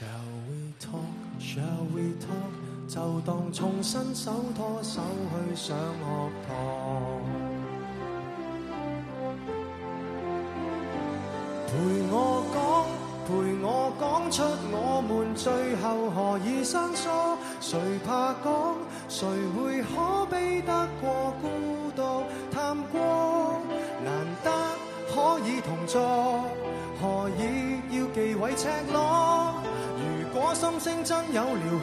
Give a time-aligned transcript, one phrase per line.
[0.00, 1.12] Shall we talk?
[1.38, 2.54] Shall we talk?
[2.88, 6.48] 就當重新手拖手去上学堂。
[11.66, 11.72] 陪
[12.10, 12.88] 我講，
[13.28, 13.28] 陪
[13.62, 14.42] 我講出
[14.72, 17.10] 我們最後何以生疏。
[17.60, 18.76] 誰怕講？
[19.10, 23.60] 誰會可比得過孤獨探光？
[24.02, 24.50] 難得
[25.12, 26.00] 可以同坐，
[27.02, 29.59] 何以要忌讳赤裸？
[30.50, 31.78] 如果心聲真有療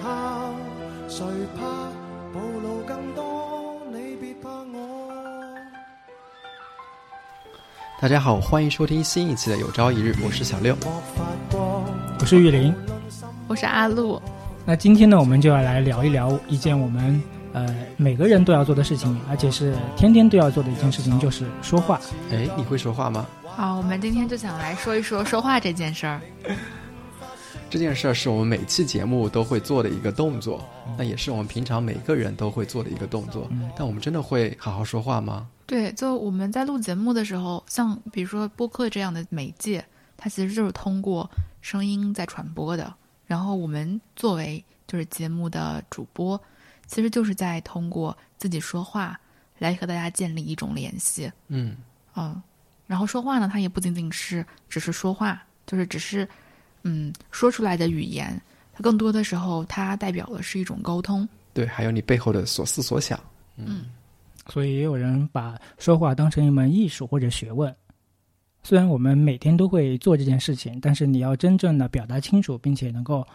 [1.08, 1.25] 效，誰
[1.55, 1.63] 怕
[2.34, 3.77] 暴露更多？
[3.94, 5.55] 你別怕我。
[8.02, 10.75] 大家好，欢迎收听新一期的《有朝一日》，我是小六。
[12.20, 12.75] 我是玉林。
[13.48, 14.22] 我是阿露，
[14.66, 22.02] 那今天呢，我们就要来聊一聊一件我们呃每个人都要做的事情，而且是天天都要做的一件事情，就是说话。
[22.34, 23.25] 哎，你会说话吗？
[23.45, 26.20] 好，我们今天就想来说一说说话这件事儿。
[27.70, 30.64] 这件事儿是我们每期节目都会做的一个动作，
[30.97, 33.50] 那也是我们平常每个人都会做的一个动作。
[33.75, 35.50] 但我们真的会好好说话吗？
[35.66, 39.83] 对，就我们在录节目的时候，像比如说播客这样的媒介，
[40.16, 41.30] 它其实就是通过
[41.61, 42.94] 声音在传播的。
[43.25, 46.42] 然后我们作为就是节目的主播，
[46.88, 49.20] 其实就是在通过自己说话
[49.59, 51.30] 来和大家建立一种联系。
[51.49, 51.75] 嗯，
[52.16, 52.42] 嗯，
[52.86, 56.25] 然后说话呢，它也不仅仅是只是说话，就是只是
[56.89, 61.27] 嗯说出来的语言，它更多的时候它代表的是一种沟通。
[61.53, 63.19] 对，还有你背后的所思所想。
[63.57, 63.88] 嗯，
[64.47, 67.75] 所以也有人把说话当成一门艺术或者学问。
[68.63, 73.25] 虽然我们每天都会做这件事情，但是你要真正的表达清楚，并且能够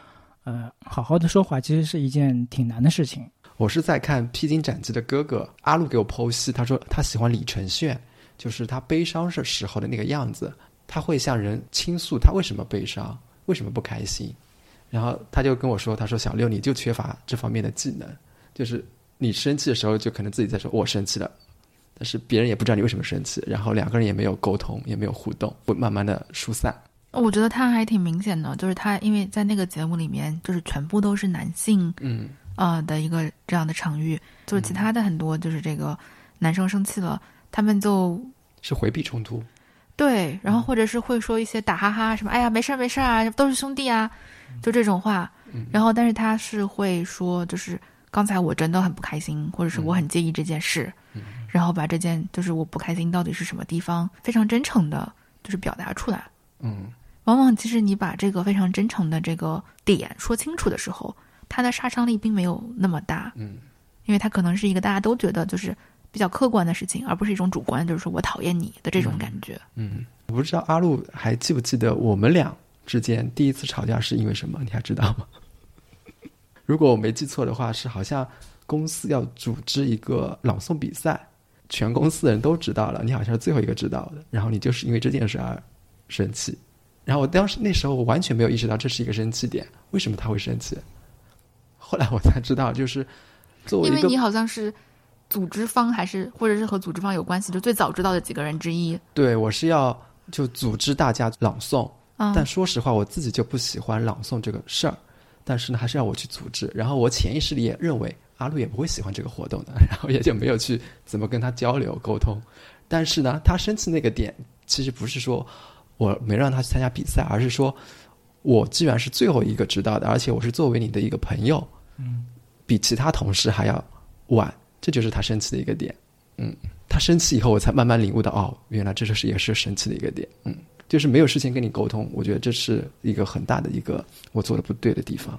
[0.45, 3.25] 呃好好的说话，其实是一件挺难的事情。
[3.57, 7.97] 我是在看《披荆斩棘的哥哥》，阿路给我剖析，他说他喜欢李承铉，
[8.39, 10.53] 就是他悲伤的时候的那个样子，
[10.87, 14.35] 他会向人倾诉他为什么悲伤，为什么不开心，
[14.91, 18.09] 然后他就跟我说，他说小六你就缺乏这方面的技能，
[18.55, 18.85] 就是
[19.19, 21.31] 你生气的时候就可能自己在说我生气了，
[21.99, 26.75] 但是别人也不知道你为什么生气，然后两个人也没有沟通，也没有互动，会慢慢的疏散。
[27.11, 32.29] 我觉得他还挺明显的，就是他因为在那个节目里面，就是全部都是男性嗯。
[32.55, 35.99] 呃的一个这样的场域，就是其他的很多就是这个
[36.39, 37.21] 男生生气了，
[37.51, 38.23] 他们就
[38.61, 39.43] 是回避冲突。
[39.95, 44.11] 对，然后或者是会说一些打哈哈什么，哎呀没事儿没事儿啊，都是兄弟啊，
[44.63, 45.31] 就这种话。
[45.53, 45.67] 嗯。
[45.71, 47.81] 然后但是他是会说，就是
[48.11, 51.23] 刚才我真的很不开心，或者是我很介意这件事，嗯。
[51.49, 55.13] 然后把这件就是我不开心到底是什么地方，非常真诚的，
[55.45, 56.25] 就是表达出来。
[56.61, 56.87] 嗯。
[57.25, 61.15] 往往其实你把这个非常真诚的这个点说清楚的时候，
[61.49, 63.59] 它的杀伤力并没有那么大，嗯。
[64.07, 65.77] 因为它可能是一个大家都觉得就是
[66.13, 69.61] 比较客观的事情，而不是一种主观，就是说我讨厌你的这种感觉。
[69.75, 72.55] 嗯，我不知道阿路还记不记得我们俩
[72.87, 74.61] 之间第一次吵架是因为什么？
[74.63, 75.27] 你还知道吗？
[76.67, 78.27] 如果我没记错的话，是好像
[78.67, 81.21] 公司要组织一个朗诵比赛，
[81.69, 85.61] 全公司的人都知道了，你好像是最后一个知道的，然后你就是因为这件事而
[86.09, 86.57] 生气。
[87.05, 90.79] 然后我当时那时候我完全没有意识到这是一个生气点，为什么他会生气？
[91.77, 93.05] 后来我才知道，就是
[93.67, 94.73] 作为一个因为你好像是
[95.33, 98.99] 组织方，还是或者是和组织方有关系，就最早知道的几个人之一。
[99.15, 99.99] 对我是要
[100.31, 104.95] 就组织大家朗诵，嗯，但说实话，我自己就不喜欢朗诵这个事儿，
[105.43, 106.71] 但是呢，还是要我去组织。
[106.75, 112.39] 然后我潜意识里也认为阿路也不会喜欢这个活动的，然后也就没有去怎么跟他交流沟通。
[112.87, 114.35] 但是呢，他生气那个点，
[114.67, 115.47] 其实不是说
[115.97, 117.75] 我没让他去参加比赛，而是说
[118.43, 121.67] 我既然是最后一个知道的，而且我是作为你的一个朋友，
[121.97, 122.27] 嗯，
[122.67, 123.83] 比其他同事还要
[124.27, 125.95] 晚，这就是他生气的一个点。
[126.37, 126.55] 嗯，
[126.89, 130.29] 他生气以后，我才慢慢领悟到，哦，原来这就是也是生气的一个点。
[130.45, 130.55] 嗯，
[130.89, 135.39] 就是没有事先跟你沟通，我觉得这是一个很大的一个我做的不对的地方。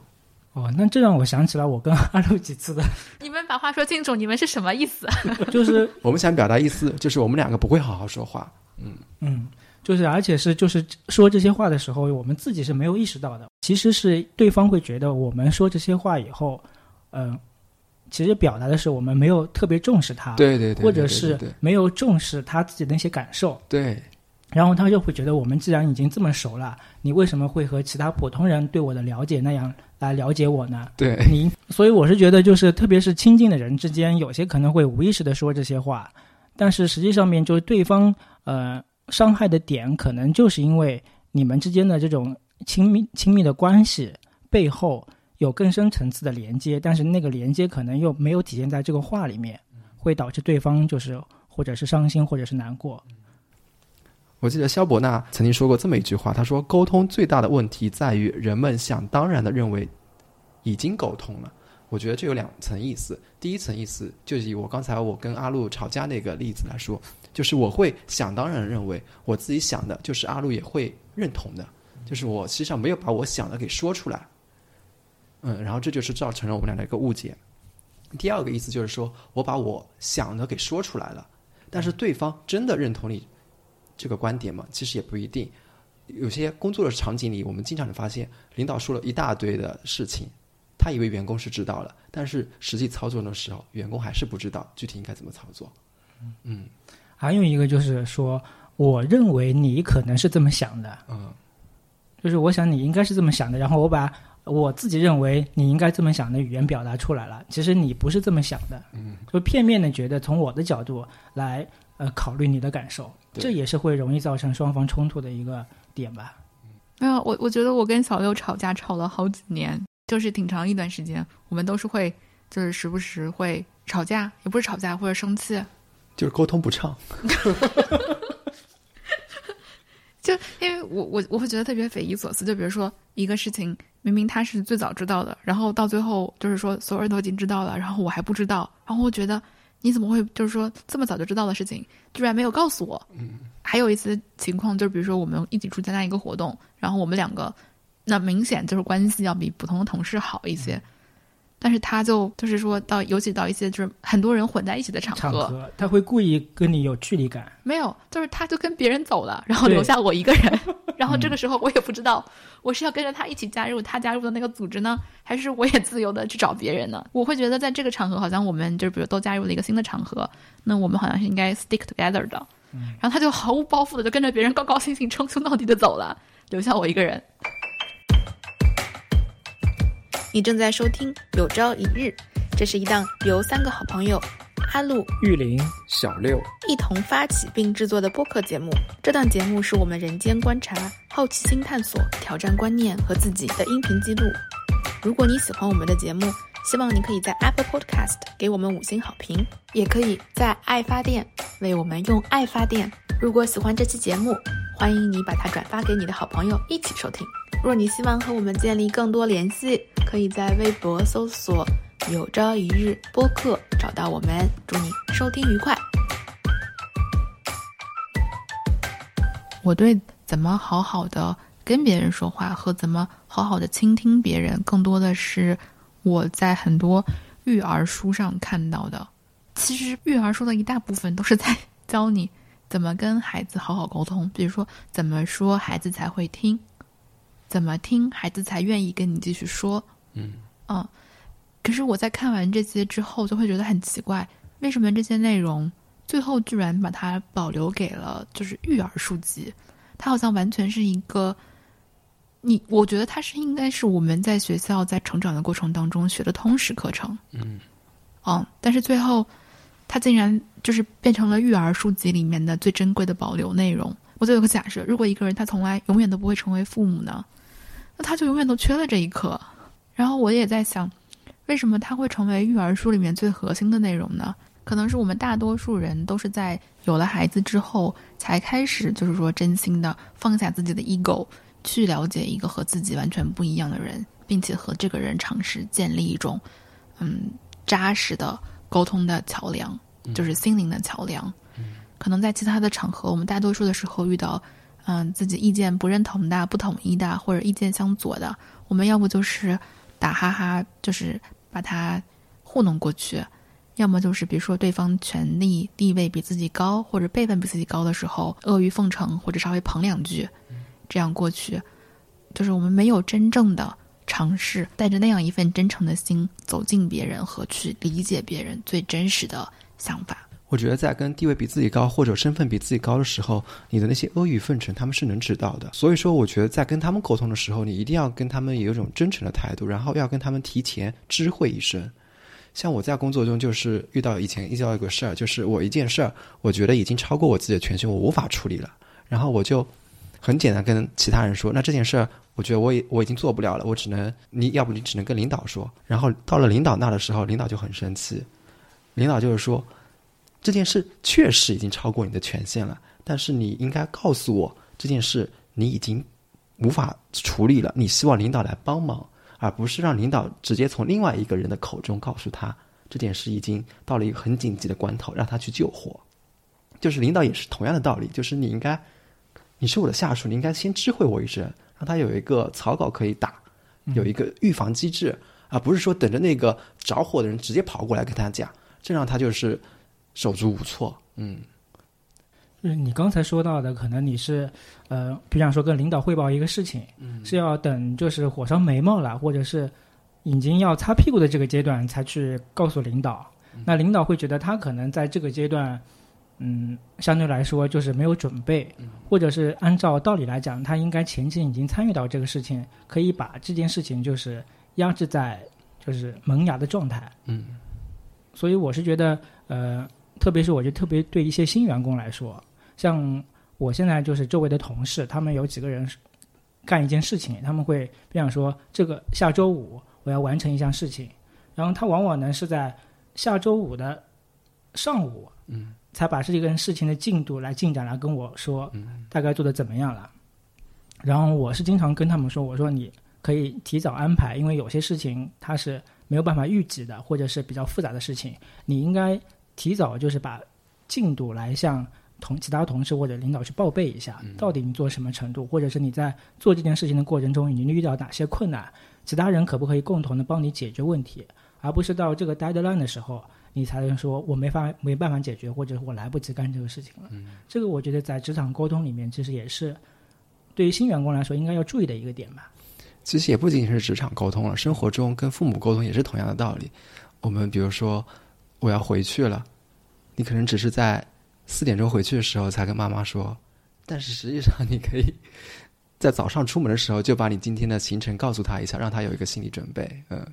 [0.53, 2.83] 哦，那这让我想起来我跟 阿六几次的，
[3.19, 5.07] 你们把话说清楚，你们是什么意思？
[5.51, 8.51] 就是 我们想表达意思，就是我们两个不会好好说话。
[9.19, 9.47] 嗯，
[9.83, 13.47] 就是而且是就是说这些话的时候，我们自己是没有意识到的。
[13.61, 16.61] 其实是对方会觉得我们说这些话以后，
[17.11, 17.37] 嗯、
[18.13, 23.99] 其实表达的是我们没有特别重视他，对对对，对或者是没有重视他自己的一些感受，对
[24.51, 30.87] 然后他就会觉得我们既然已经这么熟了，你为什么会和其他普通人对我的了解那样来了解我呢？
[30.95, 36.07] 对你，所以我是觉得，就是特别是亲近的人之间，有些可能会无意识的说这些话，
[36.55, 38.13] 但是实际上面就是对方
[38.43, 38.79] 呃
[39.09, 41.01] 伤害的点，可能就是因为
[41.31, 42.35] 你们之间的这种
[42.67, 44.13] 亲密亲密的关系
[44.51, 45.07] 背后
[45.37, 49.59] 有更深层次的连接，但是那个连接可能又没有体现在这个话里面，
[49.97, 53.03] 会导致对方就是或者是伤心，或者是难过。
[54.39, 59.87] 我记得萧伯纳曾经说过这么一句话，他说：“沟通最大的问题在于人们想当然的认为
[60.63, 61.51] 已经沟通了。”
[61.87, 63.17] 我觉得这有两层意思。
[63.39, 66.99] 第一层意思就是以我刚才我跟阿路吵架那个例子来说，
[67.33, 71.65] 就是我会想当然认为我自己想的，就是阿路也会认同的，
[72.03, 74.27] 就是我实际上没有把我想的给说出来。
[75.43, 77.37] 嗯，然后这就是造成了我们俩的一个误解。
[78.17, 81.27] 第二个意思就是说我把我想的给说出来了，
[81.69, 83.27] 但是对方真的认同你
[83.95, 84.65] 这个观点吗？
[84.71, 85.49] 其实也不一定。
[86.07, 90.27] 有些工作的场景里，我们经常能发现，领导说了一大堆的事情，
[90.77, 95.71] 他以为员工是知道了，但是实际操作的时候，员工还是不知道具体应该怎么操作。
[96.43, 96.65] 嗯
[97.15, 98.41] 还有一个就是说，
[98.75, 101.31] 我认为你可能是这么想的，嗯
[102.21, 104.11] 就是我想你应该是这么想的，然后我把
[104.45, 111.65] 我自己认为你应该这么想的语言表达出来了，其实你不是这么想的，嗯，就片面的觉得从我的角度来
[111.97, 116.35] 呃考虑你的感受，这也是会容易造成双方冲突的一个点吧。
[116.99, 122.13] 没有，我我觉得我跟小六吵架吵了好几年，就是挺长一段时间，我们都是会
[122.49, 125.63] 就是时不时会吵架，也不是吵架或者生气，
[126.15, 126.95] 就是沟通不畅。
[130.23, 139.39] 就因为我我我会觉得特别匪夷所思，就比如说一个事情，明明他是最早知道的，然后到最后就是说所有人都已经知道了，然后我还不知道，然后我觉得
[139.81, 143.07] 你怎么会就是说这么早就知道的事情，居然没有告诉我？
[143.11, 143.31] 嗯，
[143.61, 147.53] 还有一次情况就是，比如说我们一起出参加一个活动，然后我们两个
[148.05, 150.81] 那明显就是关系要比普通的同事好一些，
[151.63, 160.59] 但是他就就是说到，尤其到一些就是很多人混在一起的场场合他会故意跟你有距离感，没有，就是他就跟别人走了，然后留下我一个人。
[160.97, 162.23] 然后这个时候我也不知道，
[162.61, 167.01] 我是要跟着他一起加入他加入的那个组织呢，还是我也自由的去找别人呢？
[167.13, 170.29] 我会觉得在这个场合，好像我们就是比如都加入了一个新的场合，
[170.65, 172.45] 那我们好像是应该 stick together 的。
[172.99, 176.17] 然后他就毫无包袱的就跟着别人高高兴兴称兄道弟的走了，
[176.49, 177.23] 留下我一个人。
[180.35, 182.07] 你正在收听《有朝一日》，
[182.57, 184.19] 这是一档由三个好朋友
[184.73, 188.71] 阿路、玉林小六，一同发起并制作的播客节目。
[189.03, 194.25] 这档节目是我们人间观察、好奇心探索、挑战观念和自己的音频记录。
[195.03, 196.25] 如果你喜欢我们的节目，
[196.65, 201.23] 希望你可以在 Apple Podcast 给我们五星好评，也可以在爱发电
[201.59, 202.91] 为我们用爱发电。
[203.21, 204.35] 如果喜欢这期节目，
[204.75, 207.25] 欢迎你把它转发给你的好朋友一起收听。
[207.63, 211.65] 若你希望和我们建立更多联系，可以在微博搜索
[212.11, 214.49] “有朝一日播客”找到我们。
[214.65, 215.77] 祝你收听愉快。
[219.63, 225.57] 我对怎么好好的跟别人说话和怎么好好的倾听别人，更多的是
[226.01, 227.05] 我在很多
[227.43, 229.07] 育儿书上看到的。
[229.55, 231.55] 其实育儿书的一大部分都是在
[231.87, 232.29] 教你
[232.73, 236.57] 怎么跟孩子好好沟通，比如说怎么说孩子才会听，
[237.47, 239.83] 怎么听孩子才愿意跟你继续说。
[240.13, 240.33] 嗯
[240.67, 240.83] 嗯，
[241.61, 244.27] 可是我在看完这些之后，就会觉得很奇怪，
[244.61, 245.71] 为什么这些内容
[246.07, 249.53] 最后居然把它保留给了就是育儿书籍？
[249.99, 251.35] 它好像完全是一个，
[252.41, 257.15] 你我觉得它是应该是我们在学校在成长的过程当中学的通识课程。
[257.33, 257.59] 嗯
[258.25, 259.23] 嗯，但是最后
[259.93, 263.95] 它竟然就是变成了育儿书籍里面的最珍贵的保留内容。
[264.17, 267.23] 我就有个假设，如果一个人他从来永远都不会成为父母呢，
[267.95, 269.39] 那他就永远都缺了这一课。
[269.93, 270.91] 然后我也在想，
[271.45, 274.33] 为什么他会成为育儿书里面最核心的内容呢？
[274.63, 281.27] 可能是我们大多数人都是在有了孩子之后，才开始就是说真心的放下自己的 ego，
[281.63, 286.41] 去了解一个和自己完全不一样的人，并且和这个人尝试建立一种
[286.97, 287.29] 嗯
[287.67, 288.39] 扎实的
[288.73, 289.79] 沟通的桥梁，
[290.15, 291.31] 就是心灵的桥梁。
[291.99, 294.41] 可能在其他的场合，我们大多数的时候遇到
[294.85, 298.35] 嗯自己意见不认同的、不统一的，或者意见相左的，
[298.67, 299.57] 我们要不就是
[299.99, 302.01] 打哈哈，就是把他
[302.43, 303.23] 糊弄过去。
[303.75, 310.27] 要么就是比如说对方权力地位比自己高，或者辈分比自己高的时候，阿谀奉承或者稍微捧两句，
[310.89, 311.61] 这样过去，
[312.33, 320.17] 就是我们没有真正的尝试带着那样一份真诚的心走进别人和去理解别人最真实的想法。
[320.49, 325.67] 我觉得在跟地位比自己高或者身份比自己高的时候，你的那些阿谀奉承他们是能知道的。
[325.73, 331.89] 所以说，我觉得在跟他们沟通的时候，你一定要跟他们有一种真诚的态度，然后要跟他们提前知会一声。
[332.53, 338.71] 像我在工作中就是遇到以前遇到一个事儿，就是我一件事儿，我觉得已经超过我自己的权限，我无法处理了，
[339.07, 339.67] 然后我就
[340.19, 345.69] 很简单跟其他人说，那这件事儿，我觉得我也我已经做不了了，我只能你要不你只能跟领导说。
[345.85, 348.23] 然后到了领导那的时候，领导就很生气，
[348.93, 349.63] 领导就是说。
[350.45, 356.03] 这件事确实已经超过你的权限了，但是你应该告诉我这件事你已经
[356.57, 359.07] 无法处理了，你希望领导来帮忙，
[359.39, 362.53] 而不是让领导直接从另外一个人的口中告诉他
[362.89, 365.97] 这件事已经到了一个很紧急的关头，让他去救火。
[366.81, 368.77] 就是领导也是同样的道理，就是你应该，
[369.59, 371.49] 你是我的下属，你应该先知会我一声，
[371.83, 373.35] 让他有一个草稿可以打，
[373.93, 375.13] 有一个预防机制，
[375.49, 378.49] 而不是说等着那个着火的人直接跑过来跟他讲，
[378.81, 379.59] 这让他就是
[380.13, 380.95] 手足无措。
[381.17, 381.41] 嗯
[382.63, 384.49] 就是你刚才说到的，可能你是
[384.87, 386.81] 呃，比方说跟领导汇报一个事情，
[387.25, 389.69] 是要等就是火烧眉毛了，或者是
[390.23, 393.29] 已经要擦屁股的这个阶段才去告诉领导。
[393.65, 395.77] 那领导会觉得他可能在这个阶段，
[396.45, 398.67] 嗯，相对来说就是没有准备，
[399.09, 404.43] 或者是按照道理来讲，他应该前期已经参与到这个事情，可以把这件事情就是
[404.75, 405.41] 压制在
[405.79, 407.09] 就是萌芽的状态。
[407.27, 407.55] 嗯。
[408.33, 409.87] 所以我是觉得，呃，
[410.19, 412.43] 特别是我觉得特别对一些新员工来说，
[412.75, 413.23] 像
[413.57, 415.87] 我现在就是周围的同事，他们有几个人
[416.65, 421.07] 干一件事情，他们会比方说这个下周五我要完成一项事情，
[421.55, 422.75] 然后他往往呢是在
[423.15, 424.03] 下周五的
[424.73, 428.71] 上午，嗯，才把这个事情的进度来进展来跟我说，
[429.09, 430.09] 大概做的怎么样了。
[431.01, 438.33] 然后我是经常跟他们说，我说你可以提早安排，因为有些事情它是没有办法预计的，或者是比较复杂的事情，
[438.65, 439.19] 你应该
[439.55, 440.41] 提早就是把
[440.87, 441.85] 进度来向
[442.19, 448.71] 同其他同事或者领导去报备一下，到底你做什么程度，或者是你在做这件事情的过程中已经遇到哪些困难，
[449.05, 451.25] 其他人可不可以共同的帮你解决问题，
[451.59, 453.23] 而不是到这个 deadline 的时候。
[453.53, 457.09] 你才能说我没法没办法解决，或者我来不及干这个事情了。
[457.47, 459.75] 这个我觉得在职场沟通里面，其实也是
[460.55, 462.51] 对于新员工来说应该要注意的一个点吧。
[463.03, 466.71] 其实也不仅仅是职场沟通了，生活中跟父母沟通也是同样的道理。
[467.21, 468.05] 我们比如说，
[468.59, 469.43] 我要回去了，
[470.15, 471.05] 你可能只是在
[471.45, 473.35] 四点钟回去的时候才跟妈妈说，
[473.85, 475.13] 但是实际上你可以
[475.99, 480.03] 在早上出门的时候就把你今天的行程告诉他一下，让他有一个心理准备。
[480.09, 480.25] 嗯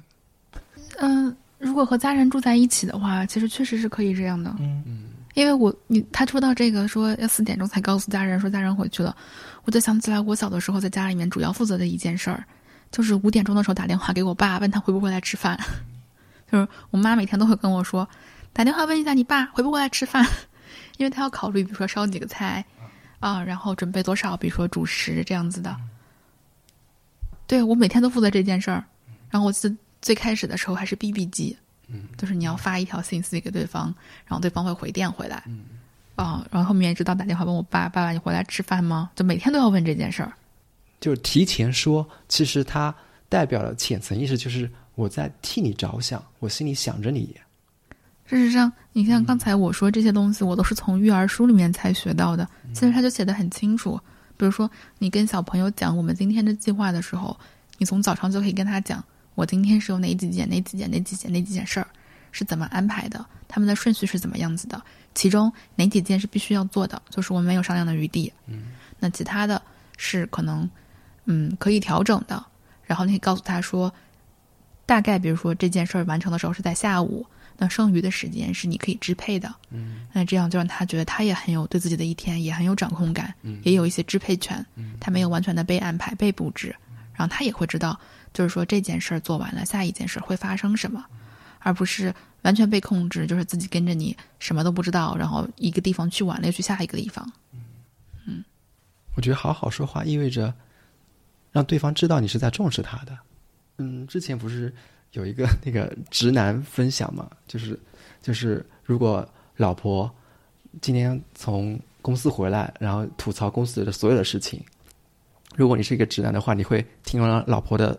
[0.98, 4.52] 嗯，如果和家人住在一起的话，其实确实是可以这样的。
[4.58, 9.14] 嗯嗯因为我你他说到这个说要四点钟才告诉家人说家人回去了，
[9.64, 12.42] 我就想起来我小的时候在家里面主要负责的一件事儿，
[12.90, 15.56] 就是五点钟的时候打电话给我爸，问他回不回来吃饭。
[16.50, 18.08] 就是我妈每天都会跟我说，
[18.52, 20.26] 打电话问一下你爸回不回来吃饭，
[20.98, 22.64] 因为他要考虑比如说烧几个菜
[23.20, 25.76] 啊，然后准备多少，比如说主食这样子的。
[27.46, 28.84] 对我每天都负责这件事儿，
[29.30, 31.56] 然后我记得最开始的时候还是 BB 机，
[31.88, 33.94] 嗯就是你要发一条信息给对方，
[34.26, 35.42] 然后对方会回电回来。
[35.46, 35.60] 嗯
[36.16, 39.10] 啊、然后后面一直到打电话问我爸，爸爸你回来吃饭吗？
[39.16, 40.30] 就每天都要问这件事儿。
[41.00, 42.94] 就是提前说，其实它
[43.26, 47.34] 代表了浅层意识，就是我在替你着想，我心里想着你。
[48.26, 52.46] 事实上，你像刚才我说这些东西，我都是从育儿书里面才学到的。
[52.74, 53.98] 其实他就写的很清楚，
[54.36, 57.34] 比如说你跟小朋友讲我们今天的计划的时候，
[57.78, 59.02] 你从早上就可以跟他讲，
[59.34, 61.86] 我今天是有哪几件、哪几件、哪几件、哪几件事儿
[62.32, 64.80] 是怎么安排的，他们的顺序是怎么样子的，
[65.14, 68.32] 其中哪几件是必须要做的，就是我们没有商量的余地。
[68.46, 69.60] 嗯，那其他的
[69.96, 70.68] 是可能
[71.24, 72.44] 嗯可以调整的，
[72.84, 73.92] 然后你可以告诉他说，
[74.86, 77.26] 大概比如说这件事儿完成的时候是在下午。
[77.62, 86.74] 那剩余的时间是你可以支配的，嗯，那这样就让他觉得他也很有对自己的一天也很有掌控感，嗯也有一些支配权，嗯他没有完全的被安排、被布置，
[87.12, 88.00] 然后他也会知道，
[88.32, 91.04] 就是说这件事儿做完了，下一件事会发生什么，
[91.58, 97.30] 而不是完全被控制，就是自己跟着你什么都不知道，然后一个地方去完了又去下一个地方。
[98.26, 98.44] 嗯
[99.16, 100.54] 我觉得好好说话意味着
[101.50, 103.18] 让对方知道你是在重视他的。
[103.78, 104.72] 嗯，之前不是
[105.12, 107.78] 有一个那个直男分享嘛，就是
[108.22, 110.08] 就是如果老婆
[110.80, 114.62] 今天从公司回来，然后吐槽公司的所有的事情，
[115.56, 117.98] 如果你是一个直男的话，你会听完老婆的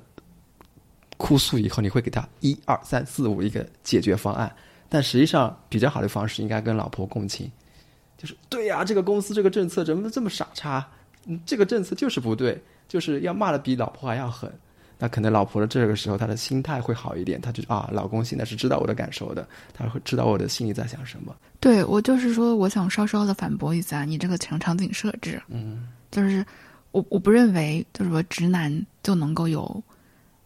[1.22, 4.52] 哭诉以后，你会给他一二三四五一个解决方案。
[4.90, 7.50] 但实际上，比较好的方式应该跟老婆共情，
[8.18, 10.86] 就是对呀、这个公司这个政策怎么能这么傻叉？
[11.46, 14.52] 这个政策就是不对，就是要骂的比老婆还要狠。
[14.98, 21.36] 那可能老婆的这个时候，她的心态会好一点，她就啊，老公现在是知道我的感受的，他会知道我的心里在想什么。
[21.60, 26.46] 对我就是说，我想稍稍的反驳一下你这个场场景设置，嗯就是
[26.92, 29.82] 我我不认为就是说直男就能够有，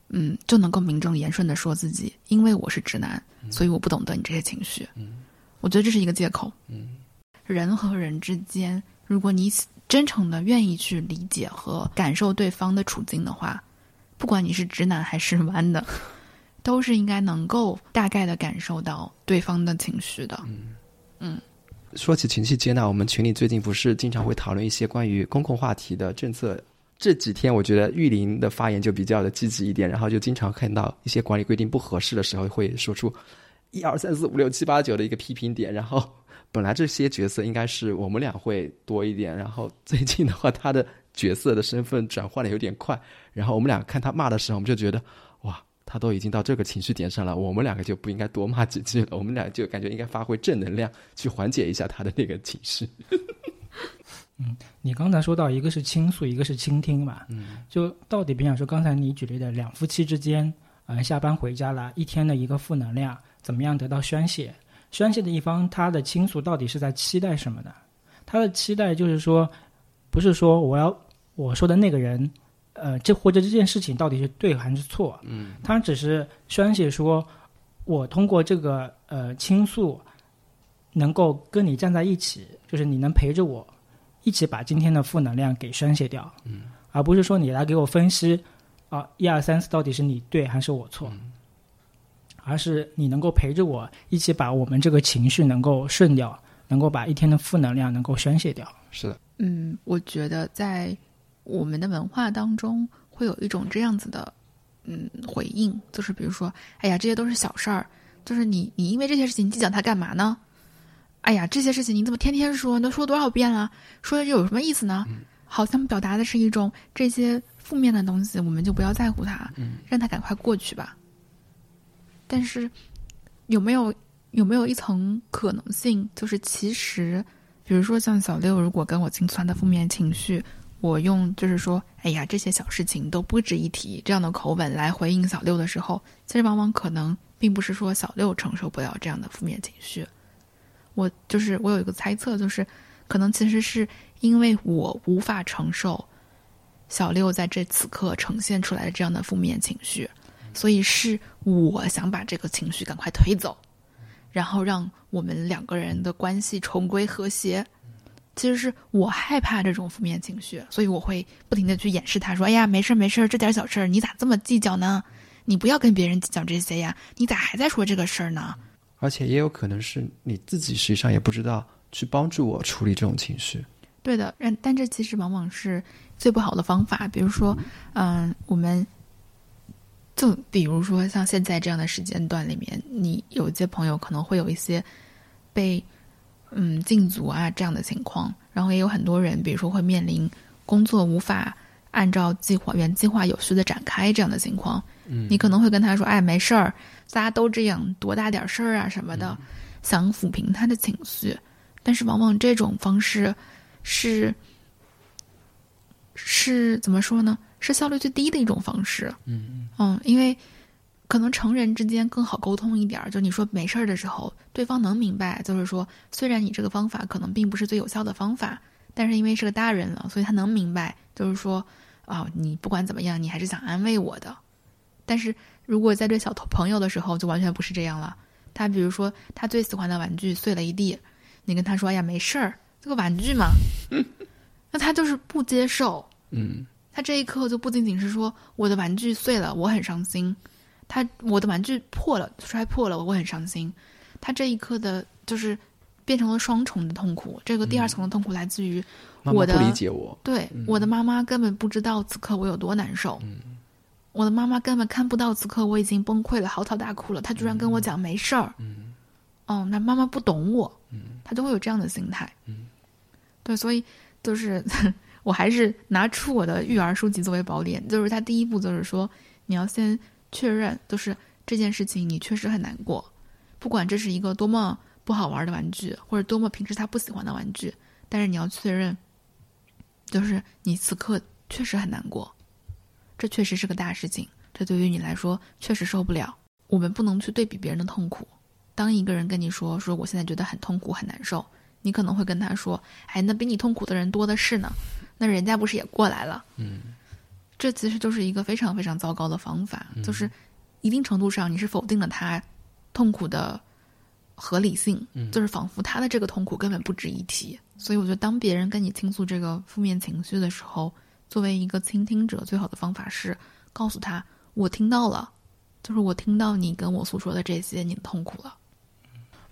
[0.10, 4.88] 嗯，就能够名正言顺的说自己，因为我是直男，所以我不懂得你这些情绪。
[4.96, 5.24] 嗯
[5.62, 6.52] 我觉得这是一个借口。
[6.68, 6.98] 嗯
[7.46, 9.52] 人和人之间，如果你
[9.88, 13.64] 真诚的愿意去理解和感受对方的处境的话，
[14.18, 15.84] 不管你是直男还是弯的，
[16.62, 20.40] 都是应该能够大概的感受到对方的情绪的。
[20.48, 20.76] 嗯
[21.20, 21.42] 嗯，
[21.96, 26.62] 说起情绪接纳，我们群里最近不是经常会讨论一些关于公共话题的政策。
[26.98, 33.14] 这几天我觉得玉林的发言就比较的积极一点，然后就经常看到一些管理规定不合适的时候，会说出
[33.72, 35.74] 一二三四五六七八九的一个批评点。
[35.74, 36.10] 然后
[36.54, 43.00] 本来这些角色应该是我们俩会多一点，然后最近的话他的角色的身份转换的有点快，
[43.34, 45.02] 然后我们俩看他骂的时候，我们就觉得
[45.42, 52.88] 哇，他都已经到这个情绪点上了，我们两个就不应该多骂几句了，我们俩就感觉应该发挥正能量去缓解一下他的那个情绪。
[54.38, 60.54] 嗯，你刚才说到一个是倾诉，一个是倾听嘛，嗯，就到底，比方说刚才你举例的两夫妻之间，
[60.88, 64.54] 嗯、下班回家了，一天的一个负能量，怎么样得到宣泄？
[64.92, 67.74] 宣泄的一方他的倾诉到底是在期待什么呢？
[68.26, 69.50] 他的期待就是说，
[70.10, 70.96] 不是说我要
[71.36, 72.30] 我说的那个人，
[72.74, 75.20] 呃，这或者这件事情到底是对还是错？
[75.24, 77.26] 嗯，他只是宣泄说，
[77.86, 80.00] 我通过这个呃倾诉，
[80.92, 83.66] 能够跟你站在一起，就是你能陪着我，
[84.26, 86.30] 一起把今天的负能量给宣泄掉。
[86.44, 88.44] 嗯，而不是说你来给我分析
[88.90, 91.10] 啊，一二三四到底是你对还是我错，
[92.44, 98.68] 而是你能够陪着我一起把我们这个情绪能够顺掉，能够把一天的负能量能够宣泄掉。
[98.92, 100.96] 是的，嗯，我觉得在
[101.44, 104.34] 我们的文化当中会有一种这样子的
[104.86, 107.86] 嗯回应，就是比如说，哎呀，这些都是小事儿，
[108.24, 110.38] 就是你你因为这些事情计较它干嘛呢？
[111.26, 112.78] 哎呀，这些事情你怎么天天说？
[112.78, 113.68] 你都说多少遍了？
[114.04, 115.04] 说的这有什么意思呢？
[115.44, 119.52] 好像表达的是一种这些负面的东西，我们就不要在乎它，
[119.88, 120.96] 让它赶快过去吧。
[122.28, 122.70] 但是
[123.48, 123.92] 有没有
[124.32, 127.26] 有没有一层可能性，就是其实，
[127.64, 130.44] 比如说像小六，如果跟我倾诉他的负面情绪，
[130.80, 140.06] 我用就是说，哎呀，这些小事情都不值一提这样的口吻来回应小六的时候，其实往往可能并不是说小六承受不了这样的负面情绪。
[140.96, 142.66] 我就是我有一个猜测，就是
[143.08, 143.88] 可能其实是
[144.22, 146.04] 因为我无法承受
[146.90, 150.10] 小六在这此刻呈现出来的这样的负面情绪，
[150.54, 153.56] 所以是我想把这个情绪赶快推走，
[154.32, 157.66] 然后让我们两个人的关系重归和谐。
[158.38, 165.02] 其实是我害怕这种负面情绪，所以我会不停的去掩饰他，说：“哎呀，没事儿没事儿，这点小事儿你咋这么计较呢？
[165.46, 168.54] 你不要跟别人计较这些呀，你咋还在说这个事儿呢？”
[169.06, 173.64] 而且也有可能是你自己实际上也不知道去帮助我处理这种情绪。
[174.02, 175.82] 对的，但但这其实往往是
[176.18, 177.08] 最不好的方法。
[177.08, 177.58] 比如说，
[177.94, 178.86] 嗯，我们
[180.16, 184.84] 就比如说像现在这样的时间段里面，你有一些朋友可能会有一些
[185.54, 185.84] 被
[186.52, 190.30] 嗯禁足啊这样的情况，然后也有很多人，比如说会面临
[190.66, 191.56] 工作无法
[191.92, 194.84] 按照计划原计划有序的展开这样的情况。
[195.08, 196.74] 嗯，你可能会跟他说：“哎，没事儿，
[197.12, 199.38] 大家都这样，多大点事儿啊什么的，
[199.84, 201.38] 想抚平他的情绪。”
[201.84, 203.34] 但是往往这种方式
[203.84, 204.34] 是
[206.16, 207.38] 是怎么说呢？
[207.60, 209.14] 是效率最低的一种方式。
[209.26, 210.36] 嗯嗯，因为
[211.08, 213.10] 可能成人之间更好沟通一点儿。
[213.10, 218.60] 就你说没事儿的时候，对方能明白，就是说，虽然你这个方法可能并不是最有效的方法，
[218.94, 221.64] 但是因为是个大人了，所以他能明白，就是说，
[222.06, 224.36] 啊、你不管怎么样，你还是想安慰我的。
[225.06, 225.34] 但是
[225.66, 228.16] 如果在对小头朋友的时候，就完全不是这样了。
[228.54, 230.98] 他比如说，他最喜欢的玩具碎了一地，
[231.44, 233.52] 你跟他说：“哎呀，没事儿，这个玩具嘛。
[234.72, 236.06] ”那他就是不接受。
[236.32, 240.34] 嗯他这一刻就不仅仅是说我的玩具碎了，我很伤心；
[240.88, 243.72] 他我的玩具破了，摔破了，我很伤心。
[244.22, 245.58] 他这一刻的就是
[246.06, 247.42] 变成了双重的痛苦。
[247.44, 248.82] 这个第二层的痛苦来自于
[249.26, 250.18] 我的不理解我。
[250.24, 253.22] 对，嗯我的妈妈根本不知道此刻我有多难受。
[254.16, 257.22] 我的妈妈根本看不到此刻我已经崩溃了，嚎啕大哭了。
[257.22, 258.54] 她居然跟我讲没事儿。
[258.60, 258.94] 嗯
[259.46, 262.32] 哦，那妈妈不懂我，嗯她就会有这样的心态。
[262.46, 262.66] 嗯，
[263.44, 263.84] 对，所以
[264.24, 264.64] 就是
[265.24, 269.10] 我还是拿出我的育儿书籍作为宝典，就是他第一步就是说，
[269.48, 270.00] 你要先
[270.32, 273.12] 确认，就是这件事情你确实很难过，
[273.60, 277.74] 不管这是一个多么不好玩的玩具，或者多么平时他不喜欢的玩具，
[278.08, 278.98] 但是你要确认，
[280.06, 282.35] 就是你此刻确实很难过，
[283.18, 286.36] 这确实是个大事情，这对于你来说确实受不了。
[286.68, 288.28] 我们不能去对比别人的痛苦。
[288.74, 291.46] 当一个人跟你说说我现在觉得很痛苦很难受，
[291.82, 294.70] 你可能会跟他说：“哎，那比你痛苦的人多的是呢，
[295.18, 296.82] 那人家不是也过来了？”嗯
[297.58, 300.30] 这其实就是一个非常非常糟糕的方法，就是
[300.82, 302.42] 一定程度上你是否定了他
[302.92, 303.58] 痛苦的
[304.36, 307.58] 合理性，嗯就是仿佛他的这个痛苦根本不值一提。
[307.78, 310.94] 所以我觉得，当别人跟你倾诉这个负面情绪的时候，
[311.30, 313.38] 作为一个倾听者，最好的方法是
[313.74, 315.30] 告诉他：“我听到了，
[315.84, 318.56] 就是我听到你跟我诉说的这些，你的痛苦了。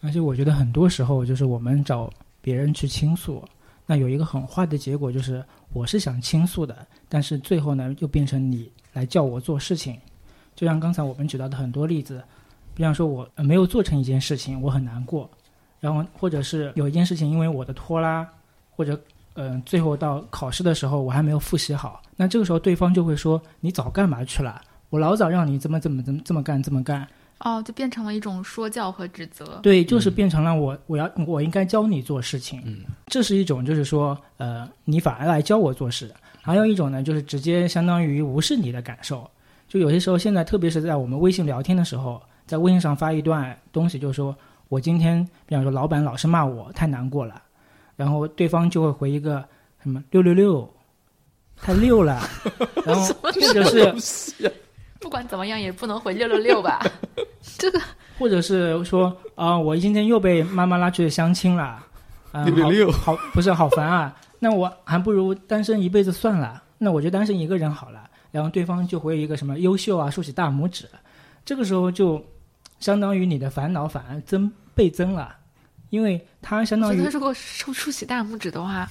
[0.01, 3.43] 而且我觉得很多时候，就是我们找别人去倾诉。
[3.86, 9.99] 那有一个很坏的结果就是，我是想倾诉的，但是最后呢，又变成你来叫我做事情。
[10.55, 12.23] 就像刚才我们举到的很多例子，
[12.73, 15.29] 比方说我没有做成一件事情，我很难过，
[15.79, 18.25] 然后或者是有一件事情因为我的拖拉，
[18.71, 18.97] 或者
[19.35, 24.61] 嗯、呃最后到考试的时候我还没有复习好，那这个时候对方就会说你早干嘛去了？
[24.89, 27.07] 我老早让你怎么怎么怎么这么干这么干，
[27.39, 29.59] 哦，就变成了一种说教和指责。
[29.63, 39.27] 对，就是变成了我我要我应该教你做事情，嗯，这是一种就是说呃你反而来教我做事，还有一种呢就是直接相当于无视你的感受，
[39.67, 44.35] 就有些时候现在特别是在我们微信聊天的时候，在微信上发一段东西，就是说
[44.69, 47.41] 我今天比方说老板老是骂我太难过了，
[47.95, 49.43] 然后对方就会回一个
[49.82, 50.73] 什么六六六，
[51.56, 52.21] 太溜了，
[52.86, 53.93] 然后或者是
[54.99, 56.82] 不管怎么样也不能回六六六吧？
[57.58, 57.82] 这个
[58.17, 61.84] 或者是说啊、我今天又被妈妈拉去相亲了，
[62.32, 68.10] 啊、六六六好好不是好烦啊，那我还不如单身一辈子算了，那我就单身一个人好了。
[68.32, 70.89] 然后对方就回一个什么优秀啊，竖起大拇指，
[71.45, 72.23] 这个时候就
[72.79, 75.36] 相当于你的烦恼反而增倍增了，
[75.93, 78.89] 因为他相当于觉得如果竖竖起大拇指的话，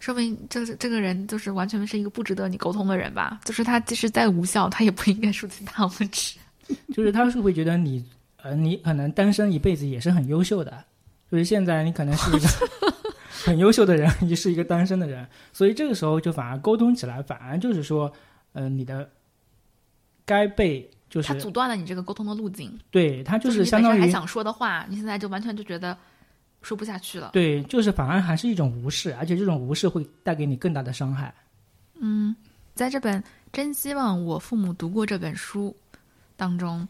[0.00, 3.38] 说明这这个人就是完全是一个不值得你沟通的人吧？
[3.44, 6.36] 就是他即使再无效，他也不应该竖起大拇指。
[6.92, 8.04] 就是他是会觉得你，
[8.42, 10.84] 呃，你可能单身一辈子也是很优秀的，
[11.30, 12.48] 就是现在你可能是一个
[13.46, 18.12] 很优秀的人，你是一个单身的人，所以这个时候就反而沟通起来，反而就是说，
[18.54, 19.08] 呃，你的
[20.24, 25.96] 该被就是他阻断了你这个沟通的路径，对他就就是你相当于想说的话，你现在就完全就觉得
[26.62, 27.30] 说不下去了。
[27.32, 31.32] 对，就是反而还是一种无视，而且这种无视会带给你更大的伤害。
[31.94, 32.34] 嗯，
[32.74, 35.74] 在这本真希望我父母读过这本书
[36.36, 36.86] 当中，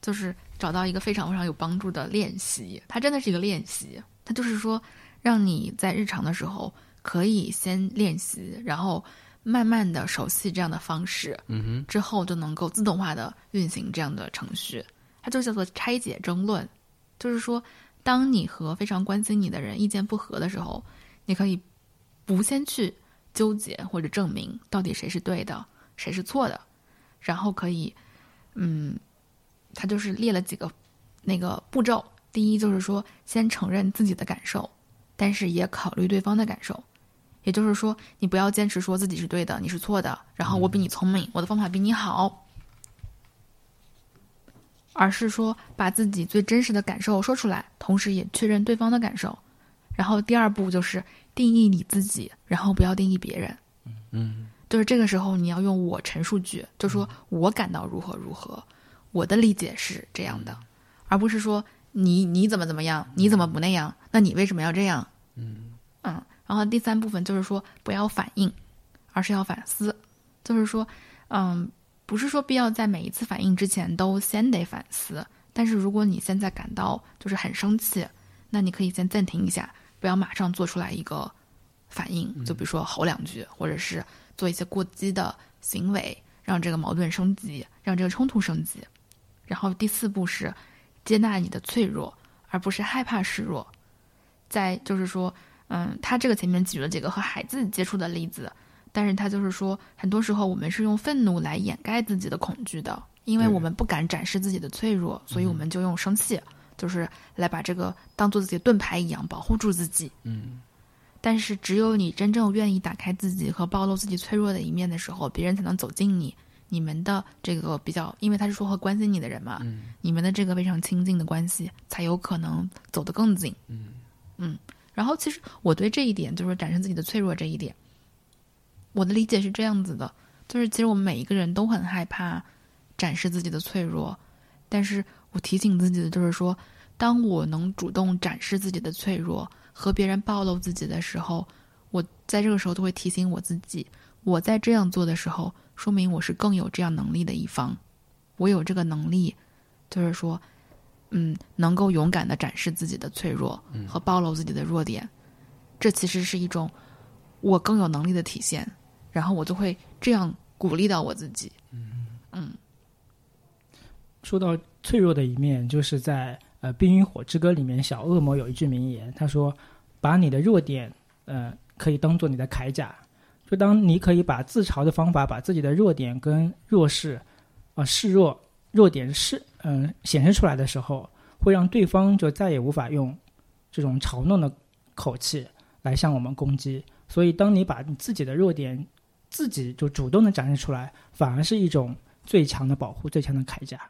[0.00, 2.80] 就是找到一个非常非常有帮助的练习。
[2.86, 4.80] 它真的是一个练习，它就是说
[5.22, 9.04] 让你在日常的时候可以先练习，然后
[9.48, 14.84] 慢慢的熟悉这样的方式，嗯哼，之后就能够自动化的运行这样的程序。
[15.22, 16.68] 它就叫做拆解争论，
[17.16, 17.62] 就是说，
[18.02, 20.84] 当你和非常关心你的人意见不合的时候，
[21.26, 21.56] 你可以
[22.24, 22.92] 不先去
[23.34, 25.64] 纠结或者证明到底谁是对的，
[25.96, 26.60] 谁是错的，
[27.20, 27.94] 然后可以，
[28.54, 28.98] 嗯，
[29.74, 30.68] 他就是列了几个
[31.22, 32.04] 那个步骤。
[32.32, 34.68] 第一就是说，先承认自己的感受，
[35.14, 36.82] 但是也考虑对方的感受。
[37.46, 42.44] 也就是说，你不要坚持说自己是对的，你是错的，然后我比你聪明，我的方法比你好，
[44.92, 49.38] 而是说把自己最真实的感受说出来，同时也确认对方的感受。
[49.94, 51.04] 然后第二步就是
[51.36, 53.56] 定义你自己，然后不要定义别人。
[54.10, 58.60] 嗯，就是这个时候你要用我陈述句，就说我感到如何如何，
[59.12, 60.58] 我的理解是这样的，
[61.06, 63.94] 而不是说你你怎么怎么样，你怎么不那样？
[64.10, 65.06] 那你为什么要这样？
[65.36, 68.52] 嗯嗯，然后第三部分就是说不要反应，
[69.12, 69.94] 而是要反思，
[70.44, 70.86] 就是说，
[71.28, 71.68] 嗯，
[72.06, 78.06] 不是说必要在每一次反应之前都先得反思，但是如果你现在感到就是很生气，
[78.48, 81.30] 那你可以先暂停一下，不要马上做出来一个
[81.88, 84.04] 反应，就比如说吼两句，或者是
[84.36, 88.80] 做一些过激的行为，让这个矛盾升级，让这个冲突升级。
[89.46, 90.52] 然后第四步是
[91.04, 92.16] 接纳你的脆弱，
[92.50, 93.66] 而不是害怕示弱。
[94.48, 95.32] 在就是说，
[95.68, 98.50] 嗯，他这个前面举了几个和孩子接触的例子，
[98.92, 106.40] 但是他就是说，很多时候我们是用愤怒来掩盖自己的恐惧的，因为我们不敢展示自己的脆弱，所以我们就用生气，
[106.76, 110.10] 就是来把这个当做自己的盾牌一样保护住自己。
[110.22, 110.60] 嗯，
[111.20, 116.34] 但是只有你真正愿意打开自己和暴露自己脆弱的一面的时候，别人才能走近你。
[116.68, 123.54] 你们的这个比较，因为他是说和关心你的人嘛，嗯你们的这个非常亲近的关系才有可能走得更近。
[123.68, 123.90] 嗯
[124.36, 124.58] 嗯，
[124.96, 127.76] 然后其实我对这一点，就是展示自己的脆弱这一点，
[128.94, 130.10] 我的理解是这样子的，
[130.48, 132.42] 就是其实我们每一个人都很害怕
[132.96, 134.18] 展示自己的脆弱，
[134.70, 136.56] 但是我提醒自己的就是说，
[136.96, 141.46] 当我能主动展示自己的脆弱，和别人暴露自己的时候，
[141.90, 143.86] 我在这个时候都会提醒我自己，
[144.24, 147.76] 我在这样做的时候，说明我是更有这样能力的一方，
[148.38, 149.36] 我有这个能力，
[149.90, 150.40] 就是说，
[151.10, 155.08] 嗯，能够勇敢的展示自己的脆弱和暴露自己的弱点，
[155.78, 156.70] 这其实是一种
[157.40, 158.66] 我更有能力的体现，
[159.12, 161.50] 然后我就会这样鼓励到我自己。
[162.32, 162.52] 嗯
[164.22, 169.56] 说到脆弱的一面，就是在呃《冰与火之歌》里面，小恶魔有一句名言，他说
[170.02, 170.92] ：“把你的弱点，
[171.26, 172.92] 呃，可以当做你的铠甲。
[173.48, 177.20] 就当你可以把自嘲的方法，把自己的弱点跟弱势，
[177.76, 178.36] 啊、示弱
[178.72, 183.12] 弱点示嗯、显示出来的时候，会让对方就再也无法用
[183.72, 184.48] 这种嘲弄的
[184.94, 185.44] 口气
[185.82, 186.84] 来向我们攻击。
[187.08, 188.86] 所以，当你把你自己的弱点
[189.28, 193.80] 自己就主动的展示出来，反而是一种最强的保护、最强的铠甲。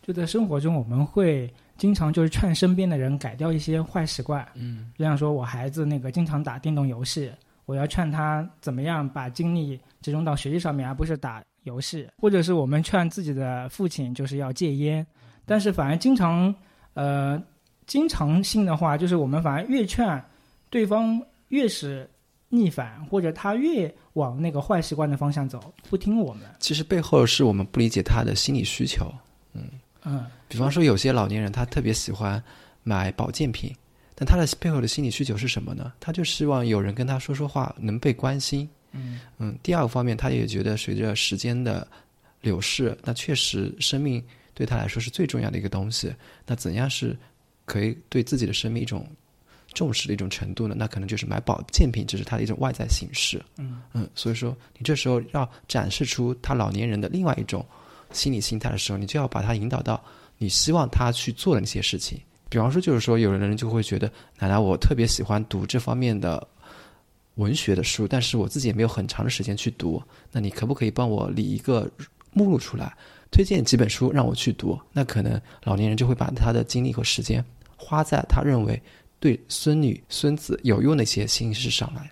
[0.00, 7.30] 就在生活中，我们会经常就是劝身边的人改掉一些坏习惯，嗯，就像说我孩子那个经常打电动游戏，
[7.66, 15.06] 我要劝他怎么样把精力集中到学习上面，而不是打游戏，或者是我们劝自己的父亲就是要戒烟，
[15.44, 16.54] 但是反而经常
[16.94, 17.42] 呃
[17.86, 20.22] 经常性的话，就是我们反而越劝
[20.70, 22.08] 对方越是
[22.48, 29.12] 逆反，或者他越往那个坏习惯的方向走，不听我们，其实背后是我们不理解他的心理需求。
[29.52, 29.68] 嗯
[30.02, 32.42] 嗯比方说，有些老年人他特别喜欢
[32.82, 33.74] 买保健品，
[34.14, 35.92] 但他的背后的心理需求是什么呢？
[36.00, 38.68] 他就希望有人跟他说说话，能被关心。
[38.92, 41.86] 嗯嗯，第二个方面，他也觉得随着时间的
[42.40, 44.22] 流逝，那确实生命
[44.54, 46.12] 对他来说是最重要的一个东西。
[46.46, 47.16] 那怎样是
[47.64, 49.06] 可以对自己的生命一种
[49.72, 50.74] 重视的一种程度呢？
[50.76, 53.40] 那可能就是买保健品，这是他的一种外在形式。
[53.58, 57.64] 嗯嗯，所以说你这时候要展示出他老年人的另外一种
[58.12, 60.02] 心理心态的时候，你就要把他引导到
[60.38, 62.20] 你希望他去做的那些事情。
[62.48, 66.44] 比方说，就是说，有的人就会觉得，奶奶，我特别喜欢读这方面的
[67.36, 70.02] 文学的书，但是我自己也没有很长的时间去读。
[70.32, 71.90] 那你可不可以帮我理一个
[72.32, 72.94] 目录出来，
[73.30, 74.78] 推荐几本书让我去读？
[74.92, 77.44] 那可能老年人就会把他的精力和时间
[77.76, 78.80] 花在他认为
[79.18, 82.10] 对孙女、孙子有用的一些心事上来。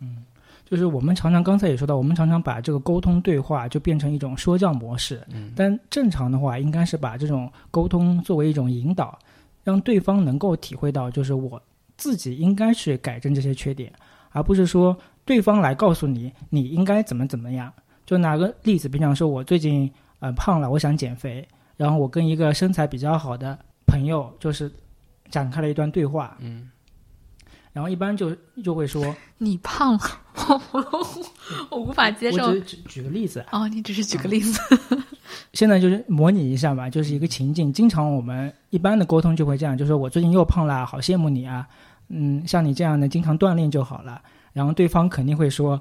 [0.00, 0.24] 嗯
[0.64, 5.22] 就是我们常常刚才也说到，我们常常把这个沟通对话就变成一种说教模式。
[5.28, 9.18] 嗯，但正常的话，应该是把这种沟通作为一种引导，
[9.62, 11.62] 让对方能够体会到，就是我
[11.98, 13.92] 自己应该去改正这些缺点，
[14.32, 17.72] 而不是说对方来告诉你你应该怎么怎么样。
[18.04, 24.70] 就拿个例子，比方说，我最近呃胖了，我想减肥，然后我跟一个身材比较好的朋友就是
[25.30, 26.68] 展开了一段对话，嗯，
[27.72, 30.00] 然后一般就就会说， 你胖了，
[30.72, 31.06] 我我
[31.70, 32.52] 我无法接受我。
[32.52, 34.60] 只举举个例子，哦，你只是举个例子。
[35.52, 37.72] 现在就是模拟一下吧，就是一个情境。
[37.72, 41.66] 经常我们一般的沟通就会这样，就说我最近又胖了，好羡慕你啊。
[42.14, 44.20] 嗯，像你这样的经常锻炼就好了。
[44.52, 45.80] 然后对方肯定会说，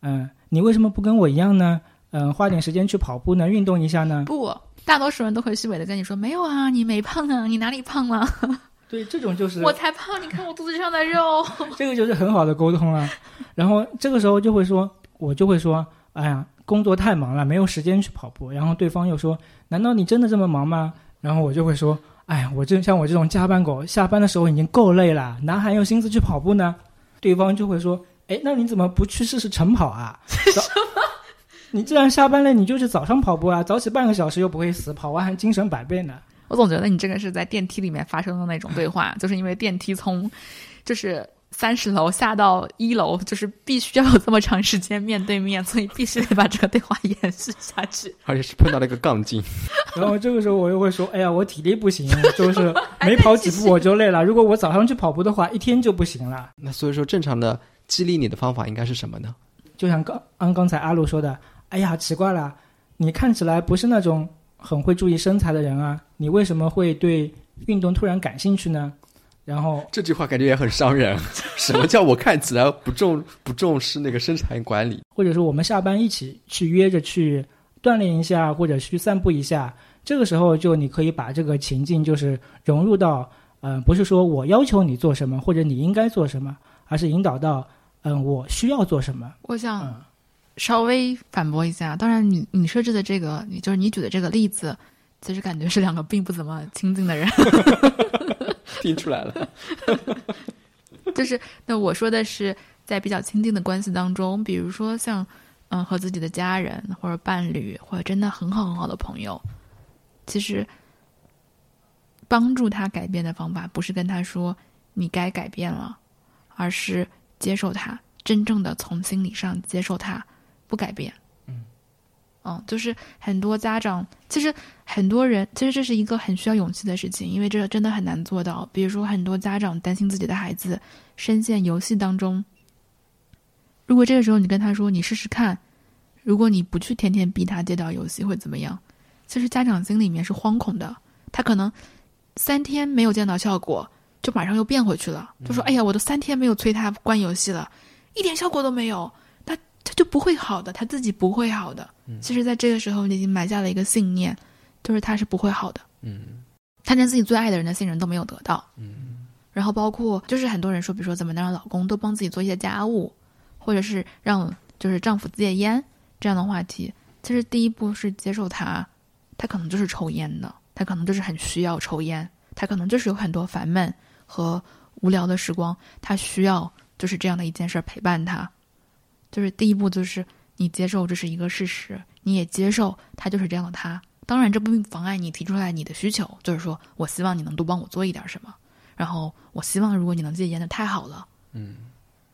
[0.00, 1.80] 嗯，你为什么不跟我一样呢？
[2.12, 4.24] 嗯，花点时间去跑步呢，运动一下呢？
[4.26, 8.26] 不，大多数人都会虚伪的跟你说没有啊，你没胖啊，你哪里胖了？
[8.88, 11.44] 对，这种就是我才胖，你看我肚子上的肉。
[11.76, 13.06] 这个就是很好的沟通了。
[13.54, 15.84] 然后这个时候就会说，我就会说，
[16.14, 18.50] 哎呀，工作太忙了，没有时间去跑步。
[18.50, 19.36] 然后对方又说，
[19.68, 20.94] 难道你真的这么忙吗？
[21.20, 26.74] 然后我就会说，哎呀，我就像我这种加班狗，下班的时候已经够累了，哪还有心思去跑步呢？
[27.20, 30.18] 对方就会说，哎，那你怎么不去试试晨跑啊？
[30.54, 30.62] 早
[31.70, 36.14] 你既然下班了，你就去早上跑步啊，早起半个小时又不会死，跑完还精神百倍呢。
[36.48, 40.30] 我总觉得你这个是在电梯里面发生的那种对话，就是因为电梯从
[40.84, 48.14] 就是三十楼下到一楼，就是必须要有这么长时间面对面，所以必须得把这个对话延续下去。
[48.24, 49.42] 而且是碰到了一个杠精。
[49.96, 52.06] 然后这个时候我又会说，哎呀，我体力不行，
[52.36, 54.22] 就是没跑几步我就累了。
[54.22, 56.50] 如果我早上去跑步的话，一天就不行了。
[56.56, 59.34] 那所以说，正常的激励你的方法应该是什么呢？
[59.76, 61.38] 就像刚刚刚才阿路说的，
[61.70, 62.54] 哎呀，奇怪了，
[62.98, 64.28] 你看起来不是那种
[64.58, 67.32] 很会注意身材的人啊，你为什么会对
[67.66, 68.92] 运动突然感兴趣呢？
[69.46, 71.16] 然后这句话感觉也很伤人。
[71.56, 75.00] 什么叫我看起来不重不重视那个生产管理？
[75.08, 77.42] 或者说我们下班一起去约着去
[77.80, 79.72] 锻炼一下，或者去散步一下，
[80.04, 83.30] 这个时候就你可以把这个情境就是融入到，
[83.60, 86.56] 嗯、不是说我要求你做什么或者你应该做什么，
[86.86, 87.66] 而是引导到，
[88.02, 89.32] 嗯、我需要做什么。
[89.42, 89.94] 我想嗯，
[90.56, 94.76] 稍微反驳一下，当然你你设置的这个，你就是你举的这个例子，
[95.20, 97.28] 其实感觉是两个并不怎么亲近的人。
[98.82, 99.48] 听出来了。
[101.14, 105.26] 就是那我说的是在比较亲近的关系当中，比如说像
[105.68, 109.40] 嗯和自己的家人或者伴侣或者真的很好很好的朋友，
[110.26, 110.66] 其实
[112.28, 114.56] 帮助他改变的方法不是跟他说
[114.94, 115.96] 你该改变了，
[116.54, 117.06] 而是
[117.38, 120.24] 接受他，真正的从心理上接受他，
[120.66, 121.12] 不改变。
[122.46, 124.54] 嗯嗯，就是很多家长，其实
[124.84, 128.68] 很多人，其实这是一个很需要勇气的事情，因为这真的很难做到。
[128.72, 130.80] 比如说，很多家长担心自己的孩子
[131.16, 132.44] 深陷游戏当中，
[133.86, 135.58] 如果这个时候你跟他说你试试看，
[136.22, 138.78] 如果你不去天天逼他戒掉游戏会怎么样？
[139.26, 140.96] 其实家长心里面是惶恐的，
[141.32, 141.70] 他可能
[142.36, 143.88] 三天没有见到效果，
[144.22, 147.68] 就马上又变回去了，就说：“哎呀，我都三天没有催他关游戏了，
[148.14, 149.10] 一点效果都没有，
[149.86, 151.88] 他他就不会好的，他自己不会好的。”
[152.20, 154.36] 其实，在这个时候，你已经埋下了一个信念，
[154.82, 155.80] 就是他是不会好的。
[156.02, 156.42] 嗯
[156.84, 158.62] 他连自己最爱的人的信任都没有得到。
[158.76, 163.12] 嗯然后包括就是很多人说，比如说怎么能让老公多帮自己做一些家务，
[163.58, 165.82] 或者是让就是丈夫戒烟
[166.20, 168.86] 这样的话题，其实第一步是接受他，
[169.38, 173.92] 他可能就是抽烟的，他可能就是很需要抽烟，他可能就是有很多烦闷
[174.26, 174.62] 和
[174.96, 178.48] 无聊的时光，他需要就是这样的一件事儿陪伴他，
[179.36, 180.24] 就是第一步就是
[180.56, 184.00] 你接受这是一个事实，你也接受他就是这样的他。
[184.24, 188.54] 当然，这并不妨碍你提出来你的需求，就是说我希望你能多帮我做一点什么，
[188.96, 191.26] 然后我希望如果你能戒烟，的太好了。
[191.52, 191.76] 嗯，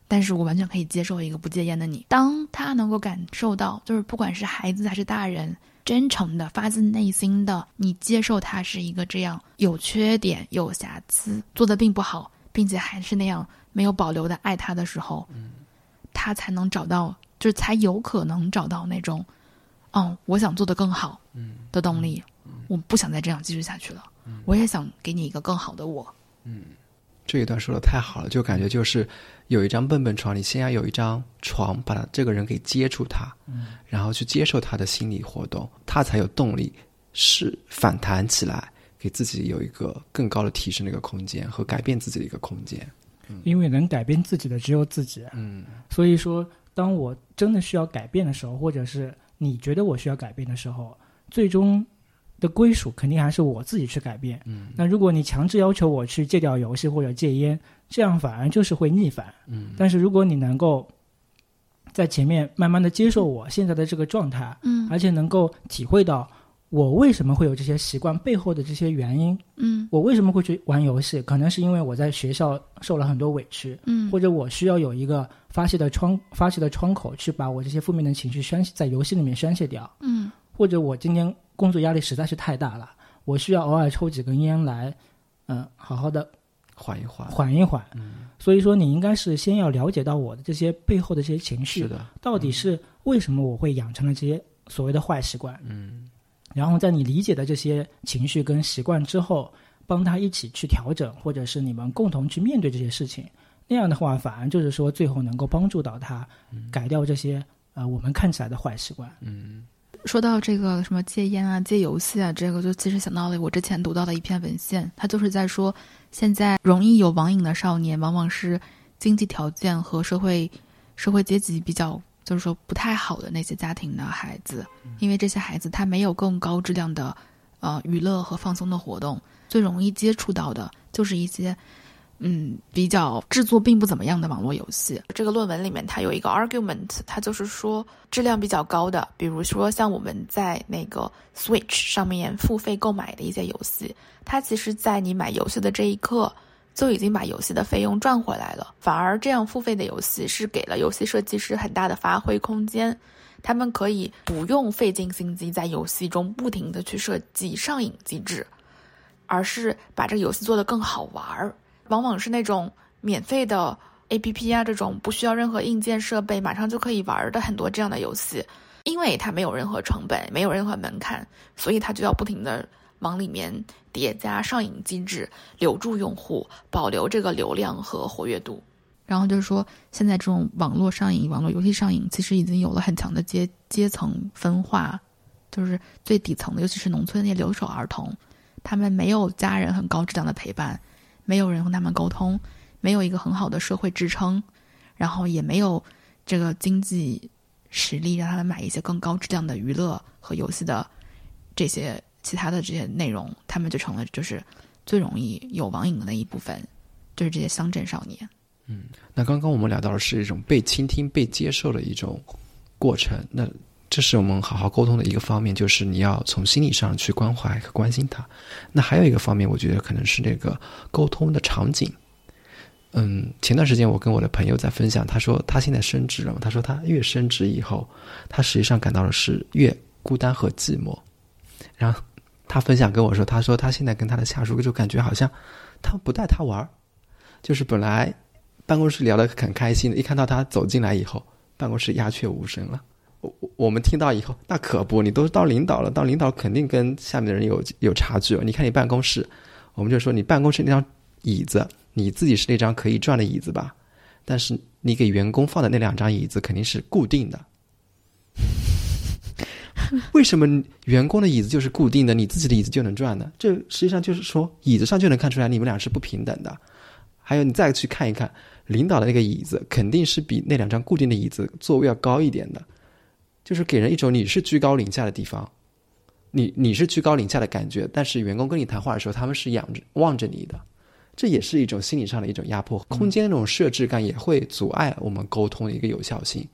[0.07, 2.05] 但是我完全可以接受一个不戒烟的你。
[2.07, 15.51] 当他能够感受到，就是不管是孩子还是大人，真诚的、发自内心的，你接受他是一个这样有缺点、有瑕疵、做的并不好，并且还是那样没有保留的爱他的时候，嗯，
[16.13, 19.25] 他才能找到，就是才有可能找到那种，
[19.91, 22.23] 哦，我想做的更好，嗯的动力。
[22.67, 24.03] 我不想再这样继续下去了，
[24.45, 26.05] 我也想给你一个更好的我。
[26.43, 26.63] 嗯
[27.25, 29.07] 这一段说的太好了，就感觉就是
[29.47, 36.73] 有一张笨笨床，你先要有一张床，把这个人给接触他，嗯然后去接受他的心理活动，他才有动力
[37.13, 42.85] 是反弹起来，给自己有一个更高的提升的一个空间和改变自己的一个空间。
[43.43, 45.25] 因为能改变自己的只有自己。
[45.33, 50.97] 嗯所以说，当我真的需要改变的时候，或者是你觉得我需要改变的时候，
[51.29, 51.85] 最终
[52.39, 54.41] 的归属肯定还是我自己去改变。
[54.45, 59.33] 嗯那如果你强制要求我去戒掉游戏或者戒烟，这样反而就是会逆反。
[59.47, 60.87] 嗯但是如果你能够
[61.91, 66.29] 在前面慢慢的接受我现在的这个状态，嗯而且能够体会到
[66.73, 69.87] 我为什么会有这些习惯背后的这些原因，嗯。
[69.91, 74.09] 我为什么会去玩游戏，可能是因为我在学校受了很多委屈，嗯。
[74.09, 80.31] 或者我需要有一个发泄的窗发泄的窗口，去把我这些负面的情绪宣泄在游戏里面宣泄掉，嗯。
[80.51, 82.89] 或者我今天工作压力实在是太大了，
[83.23, 84.91] 我需要偶尔抽几根烟来，
[85.47, 86.27] 嗯，好好的
[86.73, 87.27] 缓一缓。
[87.27, 87.85] 缓一缓。
[87.93, 96.09] 嗯，所以说，你应该是先要了解到我的这些背后的这些情绪是，的，到底是为什么我会养成了这些所谓的坏习惯，嗯
[96.53, 99.51] 然后在你理解的这些情绪跟习惯之后，
[99.85, 103.25] 帮他一起去调整，或者是你们共同去面对这些事情。
[103.67, 106.27] 那样的话，反而就是说，最后能够帮助到他
[106.71, 109.09] 改掉这些呃我们看起来的坏习惯。
[109.21, 109.63] 嗯
[110.05, 115.73] 说到这个什么戒烟啊、戒游戏啊，这个就其实想到了我之前读到的一篇文献，它就是在说，
[116.11, 118.59] 现在容易有网瘾的少年，往往是
[118.99, 120.51] 经济条件和社会
[120.97, 124.65] 社会阶级比较，就是说不太好的那些家庭的孩子，
[124.99, 127.15] 因为这些孩子他没有更高质量的
[127.59, 131.55] 呃娱乐和放松的活动，最容易接触到的就是一些。
[132.25, 135.01] 嗯，比较制作并不怎么样的网络游戏。
[135.13, 146.33] 这个论文里面它有一个 argument，它就是说质量比较高的，比如说像我们在那个 Switch 上面付费购买的一些游戏，它其实在你买游戏的这一刻
[146.73, 148.73] 就已经把游戏的费用赚回来了。
[148.79, 152.97] 反而这样付费的游戏是给了游戏设计师很大的发挥空间，
[153.41, 158.45] 他们可以不用费尽心机在游戏中不停的去设计上瘾机制，
[159.25, 161.53] 而是把这个游戏做得更好玩儿。
[161.89, 163.77] 往往是那种免费的
[164.09, 168.43] A P P 啊，这种不需要任何硬件设备，马上就可以玩的很多这样的游戏，
[168.83, 172.67] 因为它没有任何成本，没有任何门槛，所以它就要不停的
[172.99, 173.53] 往里面
[173.93, 175.29] 叠加上瘾机制，
[175.59, 178.61] 留住用户，保留这个流量和活跃度。
[179.05, 184.99] 然后就是说，现在这种网络上瘾、网络游戏上瘾，其实已经有了很强的阶阶层分化，
[185.51, 188.13] 就是最底层的，尤其是农村那些留守儿童，
[188.63, 190.79] 他们没有家人很高质量的陪伴。
[191.25, 192.37] 没有人和他们沟通，
[192.81, 194.43] 没有一个很好的社会支撑，
[194.97, 195.81] 然后也没有
[196.25, 197.29] 这个经济
[197.69, 200.85] 实力让他们买一些更高质量的娱乐和游戏的
[201.55, 204.43] 这些其他的这些内容，他们就成了就是
[204.85, 206.65] 最容易有网瘾的那一部分，
[207.15, 208.17] 就是这些乡镇少年。
[208.65, 208.85] 嗯。
[209.13, 212.19] 那刚刚我们聊到的是一种被倾听、被接受的一种
[212.79, 213.47] 过程，那
[213.89, 218.25] 这是我们好好沟通的一个方面，就是你要从心理上去关怀和关心他。
[218.71, 220.59] 那还有一个方面，我觉得可能是那个
[220.89, 221.91] 沟通的场景。
[222.95, 227.87] 嗯，前段时间我跟我的朋友在分享，他说他现在升职了，他说他越升职以后，
[228.29, 230.97] 他实际上感到的是越孤单和寂寞。
[231.75, 232.01] 然后
[232.47, 235.29] 他分享跟我说，他说他现在跟他的下属就感觉好像
[235.81, 236.69] 他不带他玩儿，
[237.41, 238.13] 就是本来
[238.65, 241.23] 办公室聊得很开心的，一看到他走进来以后，
[241.57, 242.81] 办公室鸦雀无声了。
[243.21, 248.37] 我我们听到以后，那可不，你都当领导了，当领导肯定跟下面的人有有差距。
[248.43, 249.27] 你看你办公室，
[249.75, 250.83] 我们就说你办公室那张
[251.21, 253.73] 椅子，你自己是那张可以转的椅子吧，
[254.25, 257.39] 但是你给员工放的那两张椅子肯定是固定的。
[260.13, 263.31] 为什么员工的椅子就是固定的，你自己的椅子就能转呢？
[263.37, 266.57] 这实际上就是说，椅子上就能看出来你们俩是不平等的。
[267.21, 268.29] 还有你再去看一看
[268.67, 272.61] 领导的那个椅子，肯定是比那两张固定的椅子座位要高一点的，
[273.43, 275.49] 就是给人一种你是居高临下的地方，
[276.31, 280.59] 你你是居高临下的感觉，但是员工跟你谈话的时候，他们是仰着望着你的，
[281.15, 282.77] 这也是一种心理上的一种压迫。
[282.89, 286.45] 空间那种设置感也会阻碍我们沟通的一个有效性。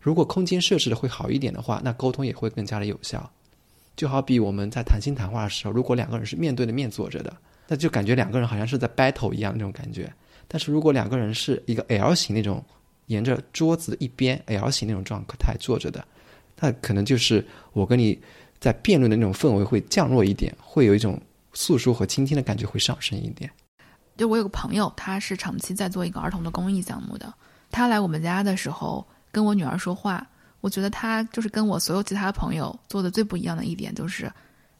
[0.00, 3.30] 如果空间设置的会好一点的话，那沟通也会更加的有效。
[3.96, 7.36] 就好比我们在谈心谈话的时候，如果两个人是面对的面坐着的，
[7.66, 10.12] 那就感觉两个人好像是在 battle 一样那种感觉。
[10.46, 12.64] 但是如果两个人是一个 L 型那种，
[13.06, 16.04] 沿着桌子一边 L 型那种状态坐着的，
[16.60, 18.18] 那可能就是我跟你
[18.60, 21.20] 在辩论的那种氛围会降落一点，会有一种
[21.52, 23.50] 诉说和倾听的感觉会上升一点。
[24.16, 27.32] 就我有个朋友，他是长期在做一个儿童的公益项目的。
[27.70, 30.26] 他来我们家的时候跟我女儿说话，
[30.60, 34.30] 我觉得她就是跟我所有其他朋友做的最不一样的一点，就是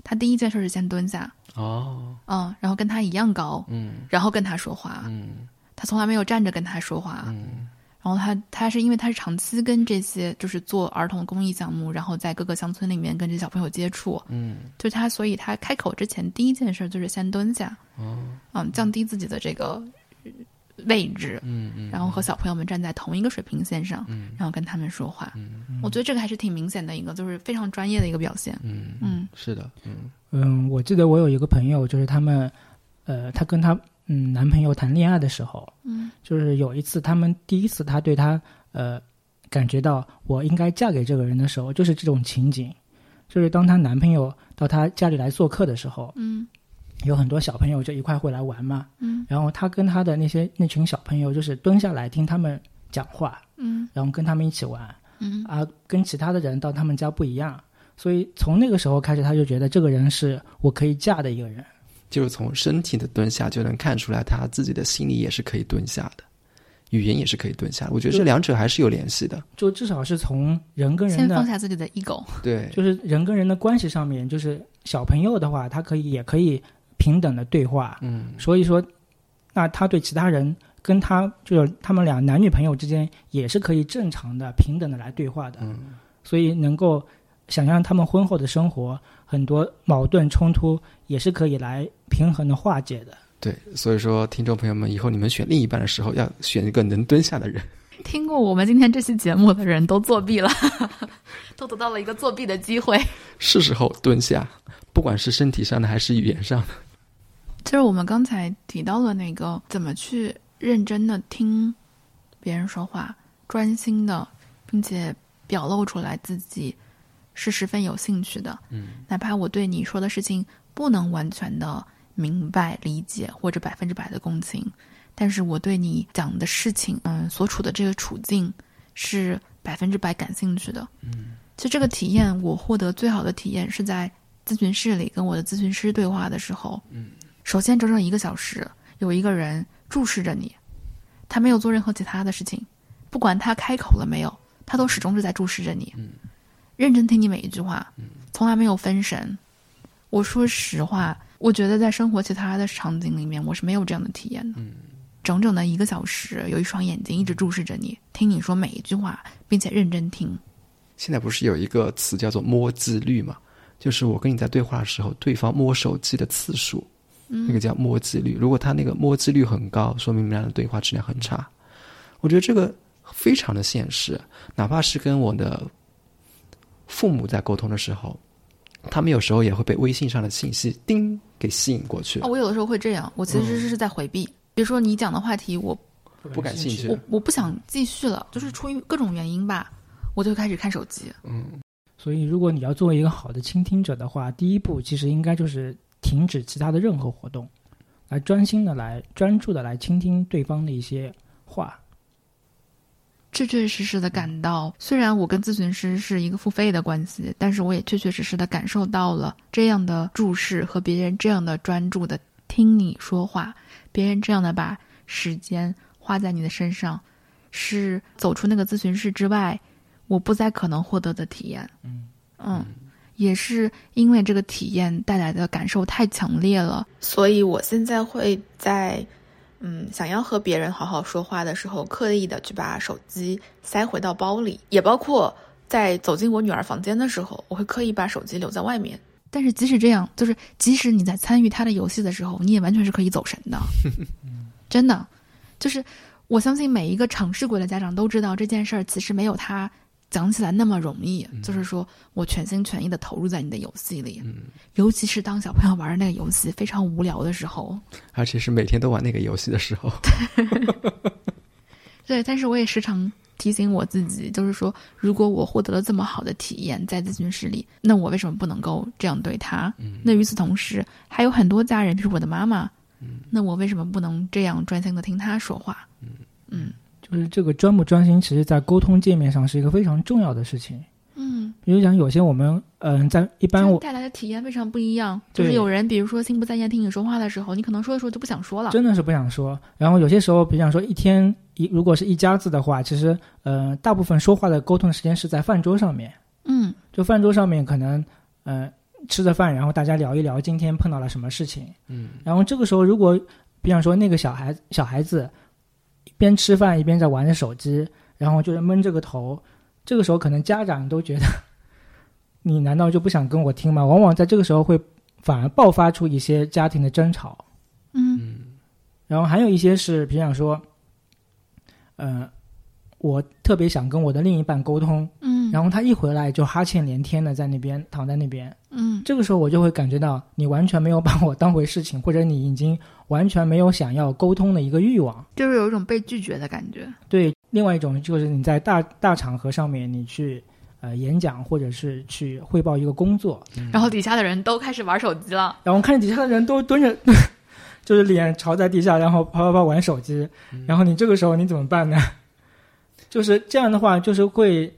[0.02, 5.02] 她第一件事是先蹲下，哦，嗯，然后跟她一样高，嗯然后跟她说话。
[5.06, 7.24] 嗯她从来没有站着跟她说话。
[7.28, 7.68] 嗯
[8.00, 18.16] 然后她她是因为她是长期跟这些就是做儿童公益项目，然后在各个乡村里面跟这小朋友接触，嗯，就她所以她开口之前第一件事就是先蹲下，哦，
[18.52, 19.82] 嗯，降低自己的这个
[20.24, 20.30] 呃
[20.86, 24.30] 位置，嗯嗯，然后和小朋友们站在同一个水平线上，嗯。
[24.38, 25.32] 然后跟他们说话。
[25.36, 28.58] 嗯我觉得这个还是挺明显的一个，就是非常专业的一个表现。
[28.62, 29.28] 嗯嗯。
[29.34, 30.10] 是的，嗯。
[30.30, 32.50] 嗯，我记得我有一个朋友，就是他们，
[33.04, 36.10] 呃，她跟她嗯男朋友谈恋爱的时候，嗯。
[36.22, 38.40] 就是有一次他们第一次，她对他
[38.72, 39.00] 呃
[39.50, 42.72] 感觉到我应该嫁给这个人的时候，就是这种情景，
[43.28, 46.46] 就是当她男朋友到她家里来做客的时候，嗯
[47.04, 57.60] 有很多小朋友就一块会来玩嘛，嗯然后他跟他的那些那群小朋友就是蹲下来听他们讲话，嗯然后跟他们一起玩，嗯啊，跟其他的人到他们家不一样，
[57.96, 61.64] 所以从那个时候开始，他就觉得这个人是我可以嫁的一个人。
[62.10, 66.24] 就是从身体的蹲下就能看出来，他自己的心理也是可以蹲下的，
[66.88, 67.92] 语言也是可以蹲下的。
[67.92, 69.42] 我觉得这两者还是有联系的。
[69.58, 72.24] 就至少是从人跟人先的放下自己的 ego。
[72.42, 76.62] 对，就是人跟人的关系上面，就是小朋友的话，他可以也可以
[76.98, 77.98] 平等的对话。
[78.02, 78.82] 嗯所以说，
[79.54, 85.60] 那他对其他人跟他就是他们俩男女朋友之间也是可以正常的平等的来对话的。
[85.62, 85.94] 嗯
[86.24, 87.02] 所以能够
[87.48, 93.16] 想象他们婚后的生活，很多矛盾冲突也是可以来平衡的化解的。
[93.40, 97.62] 对，所以说听众朋友们，以后你们选另一半的时候，要选一个能蹲下的人。
[98.04, 100.50] 听过我们今天这期节目的人都作弊了，
[101.56, 103.00] 都得到了一个作弊的机会。
[103.38, 104.46] 是时候蹲下，
[104.92, 106.68] 不管是身体上的还是语言上的。
[107.68, 111.72] 就是我们刚才提到了那个怎么去认真的听
[112.40, 113.14] 别人说话，
[113.46, 114.26] 专心的，
[114.64, 115.14] 并且
[115.46, 116.74] 表露出来自己
[117.34, 118.58] 是十分有兴趣的。
[118.70, 120.42] 嗯，哪怕我对你说的事情
[120.72, 124.64] 不能完全的明白、理解或者百分之百的共情，
[125.14, 128.50] 但是我对你讲的事情，嗯，所处的这个处境
[128.94, 130.88] 是百分之百感兴趣的。
[131.02, 134.10] 嗯，其实这个体验，我获得最好的体验是在
[134.46, 136.82] 咨询室里跟我的咨询师对话的时候。
[136.88, 137.10] 嗯，
[137.48, 140.54] 首先整整一个小时，有一个人注视着你，
[141.30, 142.62] 他没有做任何其他的事情，
[143.08, 146.10] 不管他开口了没有，他都始终是在注视着你，嗯
[146.76, 149.38] 认真听你每一句话，嗯从来没有分神。
[150.10, 154.60] 我说实话，我觉得在生活其他的场景里面，我是没有这样的体验的。
[154.60, 154.72] 嗯
[155.24, 160.38] 整整的一个小时，有一双眼睛一直注视着你，听你说每一句话，并且认真听。
[160.98, 163.38] 现在不是有一个词叫做摸机率吗？
[163.78, 166.86] 就是我跟你在对话的时候，对方摸手机的次数，
[167.28, 168.36] 那个叫摸机率。
[168.40, 171.48] 如果他那个摸机率很高，说明你们俩的对话质量很差。
[172.20, 172.74] 我觉得这个
[173.12, 174.20] 非常的现实，
[174.54, 175.64] 哪怕是跟我的
[176.86, 178.18] 父母在沟通的时候，
[178.90, 184.24] 他们有时候也会被微信上的信息叮给吸引过去哦，，我有的时候会这样，我其实是在回避。
[184.54, 185.78] 比如说你讲的话题，我
[186.32, 189.70] 不感兴趣我我不想继续了，就是出于各种原因吧，
[190.14, 191.12] 我就开始看手机。
[191.22, 191.60] 嗯
[192.00, 195.76] 所以，如果你要作为一个好的倾听者的话，第一步其实应该就是
[196.08, 197.46] 停止其他的任何活动，
[198.08, 201.12] 来专心的来专注的来倾听对方的一些
[201.44, 201.78] 话。
[203.30, 213.54] 确确实实的感到，虽然我跟咨询师是一个付费的关系，但是我也确确实实的感受到了这样的注视和别人这样的专注的听你说话，
[213.92, 216.98] 别人这样的把时间花在你的身上，
[217.50, 219.60] 是走出那个咨询室之外，
[220.06, 221.68] 我不再可能获得的体验。
[221.82, 222.64] 嗯嗯，
[223.18, 229.04] 也是因为这个体验带来的感受太强烈了，所以我现在会在
[229.58, 238.98] 嗯想要和别人好好说话的时候，刻意的去把手机塞回到包里，也包括在走进我女儿房间的时候，我会刻意把手机留在外面。
[239.30, 243.58] 但是即使这样，就是即使你在参与她的游戏的时候，你也完全是可以走神的。
[244.70, 245.04] 真的，
[245.58, 245.84] 就是
[246.28, 249.68] 我相信每一个尝试过的家长都知道这件事儿其实没有他
[250.10, 251.26] 讲起来那么容易。
[251.42, 254.34] 就是说我全心全意的投入在你的游戏里，嗯，
[254.74, 257.78] 尤其是当小朋友玩的那个游戏非常无聊的时候。
[258.12, 259.92] 而且是每天都玩那个游戏的时候。
[262.06, 269.72] 对，但是我也时常提醒我自己，就是说，如果我获得了这么好的体验在咨询室里，那我为什么不能够这样对他？
[269.76, 272.68] 嗯那与此同时，还有很多家人，比如我的妈妈，
[273.00, 275.86] 嗯那我为什么不能这样专心的听他说话？
[276.00, 276.08] 嗯
[276.48, 276.72] 嗯
[277.10, 280.82] 就是这个专不专心，其实在沟通界面上是一个非常重要的事情。
[281.20, 285.20] 嗯，比如讲，有些我们嗯、在一般我带来的体验非常不一样。
[285.32, 288.70] 就是有人，比如说心不在焉听你说话的时候，你可能说的时候就不想说了。
[288.70, 289.58] 真的是不想说。
[289.76, 296.12] 然后有些时候，比如讲说一天一如果是一家子的话，其实呃大部分说话的沟通的时间是在饭桌上面。
[296.44, 298.04] 嗯就饭桌上面可能
[298.44, 298.70] 呃
[299.08, 301.66] 吃着饭，然后大家聊一聊今天碰到了什么事情。
[301.88, 303.18] 嗯然后这个时候，如果
[303.60, 305.28] 比方说那个小孩小孩子一
[306.18, 307.88] 边吃饭一边在玩着手机，
[308.18, 309.42] 然后就是闷着个头，
[309.84, 311.24] 这个时候可能家长都觉得
[312.42, 313.84] 你难道就不想跟我听吗？
[313.84, 314.78] 往往在这个时候会
[315.22, 317.38] 反而爆发出一些家庭的争吵。
[317.92, 318.34] 嗯嗯
[319.06, 320.60] 然后还有一些是，比方说，
[321.96, 322.28] 呃，
[322.98, 325.08] 我特别想跟我的另一半沟通，
[325.48, 332.78] 嗯，然后他一回来就哈欠连天的在那边躺在那边，嗯这个时候我就会感觉到你完全没有把我当回事情，或者你已经
[333.08, 335.24] 完全没有想要沟通的一个欲望。
[335.36, 336.86] 就是有一种被拒绝的感觉。
[337.08, 340.42] 对，另外一种就是你在大大场合上面，你去
[340.80, 343.42] 呃演讲或者是去汇报一个工作，
[343.72, 345.56] 然后底下的人都开始玩手机了。
[345.64, 346.94] 然后看底下的人都蹲着，
[347.84, 350.28] 就是脸朝在地下，然后啪啪啪玩手机，
[350.66, 351.96] 然后你这个时候你怎么办呢？
[353.08, 354.70] 就是这样的话，就是会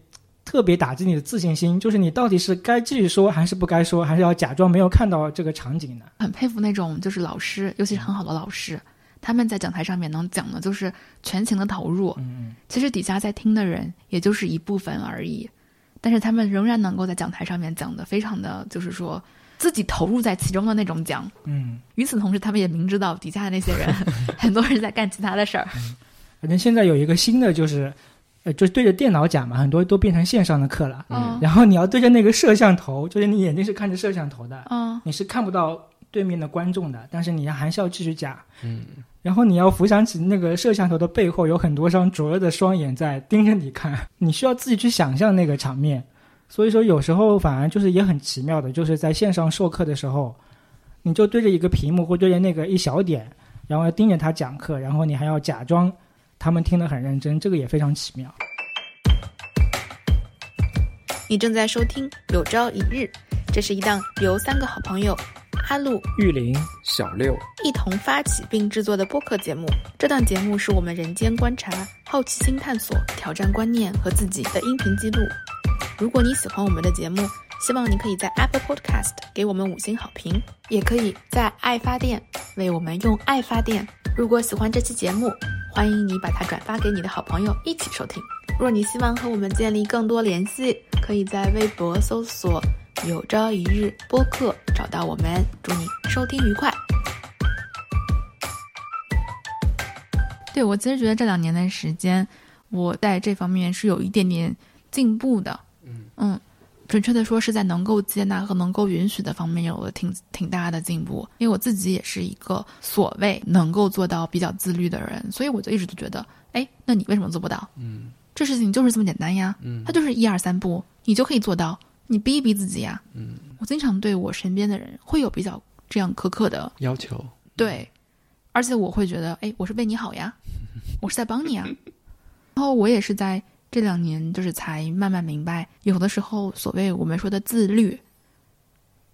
[0.51, 6.07] 特别打击你的自信心，就是你到底是该继续说还是不该说，还是要假装没有看到这个场景呢？
[6.18, 8.80] 很佩服那种就是老师，尤其是很好的老师，
[9.20, 10.92] 他们在讲台上面能讲的就是
[11.22, 12.12] 全情的投入。
[12.18, 15.48] 嗯其实底下在听的人也就是一部分而已，
[16.01, 19.22] 但是他们仍然能够在讲台上面讲的非常的，就是说
[19.57, 21.30] 自己投入在其中的那种讲。
[21.44, 23.94] 嗯，与此同时，他们也明知道底下的那些人，
[24.36, 25.68] 很多人在干其他的事儿。
[26.40, 27.92] 反正现在有一个新的就是，
[28.45, 31.05] 呃，就是对着电脑讲嘛，很多都变成线上的课了。
[31.09, 35.80] 嗯然后你要对着那个摄像头，就是你眼睛是看着摄像头的，嗯你是看不到
[36.11, 38.38] 对面的观众的，但是你还是要继续讲。
[38.62, 38.82] 嗯
[39.22, 46.03] 然后你要浮想起那个摄像头的背后有很多双灼热的双眼在盯着你看， 你需要自己去想象那个场面。
[46.49, 50.34] 所以说，有时候反而就是也很奇妙的，就是在线上授课的时候，
[51.03, 53.30] 你就对着一个屏幕或对着那个一小点，
[53.68, 55.93] 然后要盯着他讲课，然后你还要假装
[56.43, 58.34] 他们听得很认真，这个也非常奇妙。
[61.28, 63.05] 你正在收听《有朝一日》，
[63.53, 65.14] 这是一档由三个好朋友
[65.68, 69.66] 阿路、玉林、小六，一同发起并制作的播客节目。
[69.99, 75.20] 这档节目是我们人间观察、好奇心探索、挑战观念和自己的音频记录。
[75.99, 77.20] 如果你喜欢我们的节目，
[77.61, 82.18] 希望你可以在 Apple Podcast 给我们五星好评，也可以在爱发电
[82.57, 83.86] 为我们用爱发电。
[84.16, 85.30] 如果喜欢这期节目，
[85.72, 88.22] 欢迎你把它转发给你的好朋友一起收听。
[88.58, 92.60] 若你希望和我们建立更多联系，可以在微博搜索
[93.06, 95.42] “有朝一日播客”找到我们。
[95.62, 96.72] 祝你收听愉快！
[100.52, 102.26] 对我其实觉得这两年的时间，
[102.68, 104.54] 我在这方面是有一点点
[104.90, 105.58] 进步的。
[106.16, 106.38] 嗯
[106.91, 111.26] 准确的说是在能够接纳和能够允许的方面有了挺挺大的进步。
[111.38, 117.68] 因为我自己也是一个所谓能够做到比较自律的人，所以我就一直都觉得，哎，那你为什么做不到？
[117.76, 121.78] 嗯这事情就是这么简单呀，嗯它就是一二三步，你就可以做到。
[122.09, 123.01] 你逼一逼自己呀。
[123.14, 127.24] 嗯，我经常对我身边的人会有比较这样苛刻的要求
[127.55, 127.88] 对，
[128.51, 130.34] 而且我会觉得，哎，我是为你好呀，
[131.01, 131.64] 我是在帮你啊。
[132.55, 137.98] 然后我也是在这两年，就是才慢慢明白，有的时候所谓我们说的自律，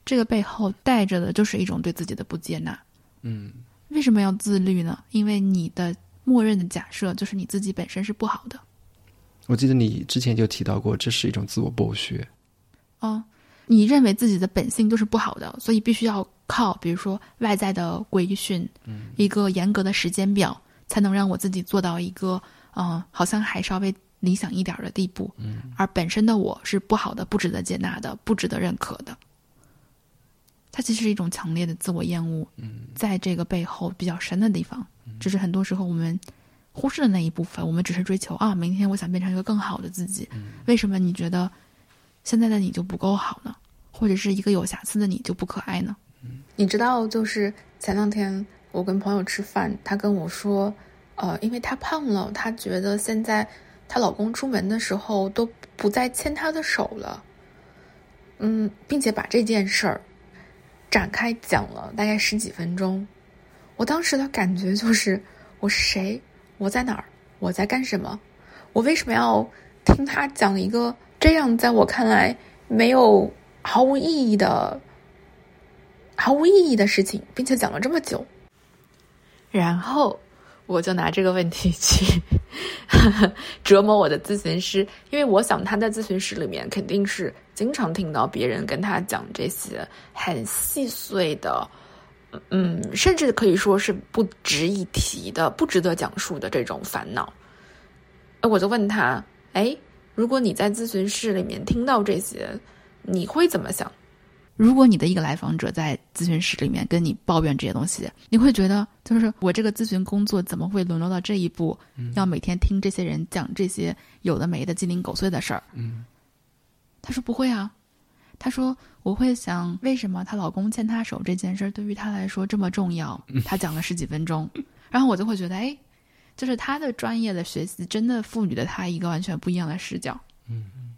[0.05, 2.79] 这个背后带着的就是一种对自己的不接纳。
[3.23, 3.53] 嗯
[3.89, 5.03] 为什么要自律呢？
[5.11, 5.95] 因为你的
[6.25, 8.59] 默认的假设就是你自己本身是不好的
[9.47, 12.27] 我记得你之前就提到过，这是一种自我剥削。
[13.01, 13.23] 哦。
[13.69, 22.41] 你认为自己的本性就是不好的，所以必须要靠，比如说外在的规训，嗯一个严格的时间表，才能让我自己做到一个，
[22.77, 25.33] 嗯、好像还稍微理想一点儿的地步。
[25.39, 29.17] 嗯而本身的我是不好的，不值得接纳的，不值得认可的。
[30.73, 34.87] 它其实是一种强烈的自我厌恶，嗯在这个背后比较深的地方，
[35.19, 36.19] 只是很多时候我们
[36.73, 40.29] 忽视的那一部分，我们只是追求啊，明天我想变成一个更好的自己。
[40.67, 41.51] 为什么你觉得
[42.25, 43.57] 现在的你就不够好呢？
[43.91, 45.97] 或者是一个有瑕疵的你就不可爱呢？
[46.57, 50.75] 你知道，就是前两天我跟朋友吃饭，他跟我说，
[51.15, 53.49] 呃，因为他胖了，他觉得现在
[53.89, 57.23] 她老公出门的时候都不再牵她的手了。
[58.39, 60.01] 嗯，并且把这件事儿
[60.91, 63.07] 展开讲了大概十几分钟。
[63.77, 65.21] 我当时的感觉就是：
[65.61, 66.21] 我是谁？
[66.59, 67.05] 我在哪儿？
[67.39, 68.19] 我在干什么？
[68.73, 69.47] 我为什么要
[69.85, 72.37] 听他讲一个这样在我看来
[72.69, 73.31] 没有
[73.63, 74.79] 毫无意义的、
[76.15, 78.25] 毫无意义的事情，并且讲了这么久？
[79.51, 80.19] 然后
[80.67, 82.21] 我就拿这个问题去
[83.65, 91.69] 折磨我的咨询师，因为我想他在咨询室里面肯定是经常听到别人跟他讲这些很细碎的。
[92.51, 97.33] 嗯，甚至可以说是不值一提的、不值得讲述的这种烦恼。
[98.43, 99.75] 我就问他：“哎，
[100.15, 102.51] 如果你在咨询室里面听到这些，
[103.01, 103.91] 你会怎么想？
[104.57, 111.79] 如果你的一个来访者在咨询室里面跟你抱怨这些东西，你会觉得就是我这个咨询工作怎么会沦落到这一步，
[112.15, 116.05] 要每天听这些人讲这些有的没的鸡零狗碎的事儿？”嗯，
[117.03, 117.71] 他说：“不会啊。”
[118.39, 124.49] 他说：“我会想，为什么她老公牵她手这件事儿对于她来说这么重要？”他讲了十几分钟，
[124.91, 125.75] 然后我就会觉得，哎，
[126.37, 130.21] 就是她的专业的学习真的赋予了她一个完全不一样的视角。
[130.49, 130.95] 嗯，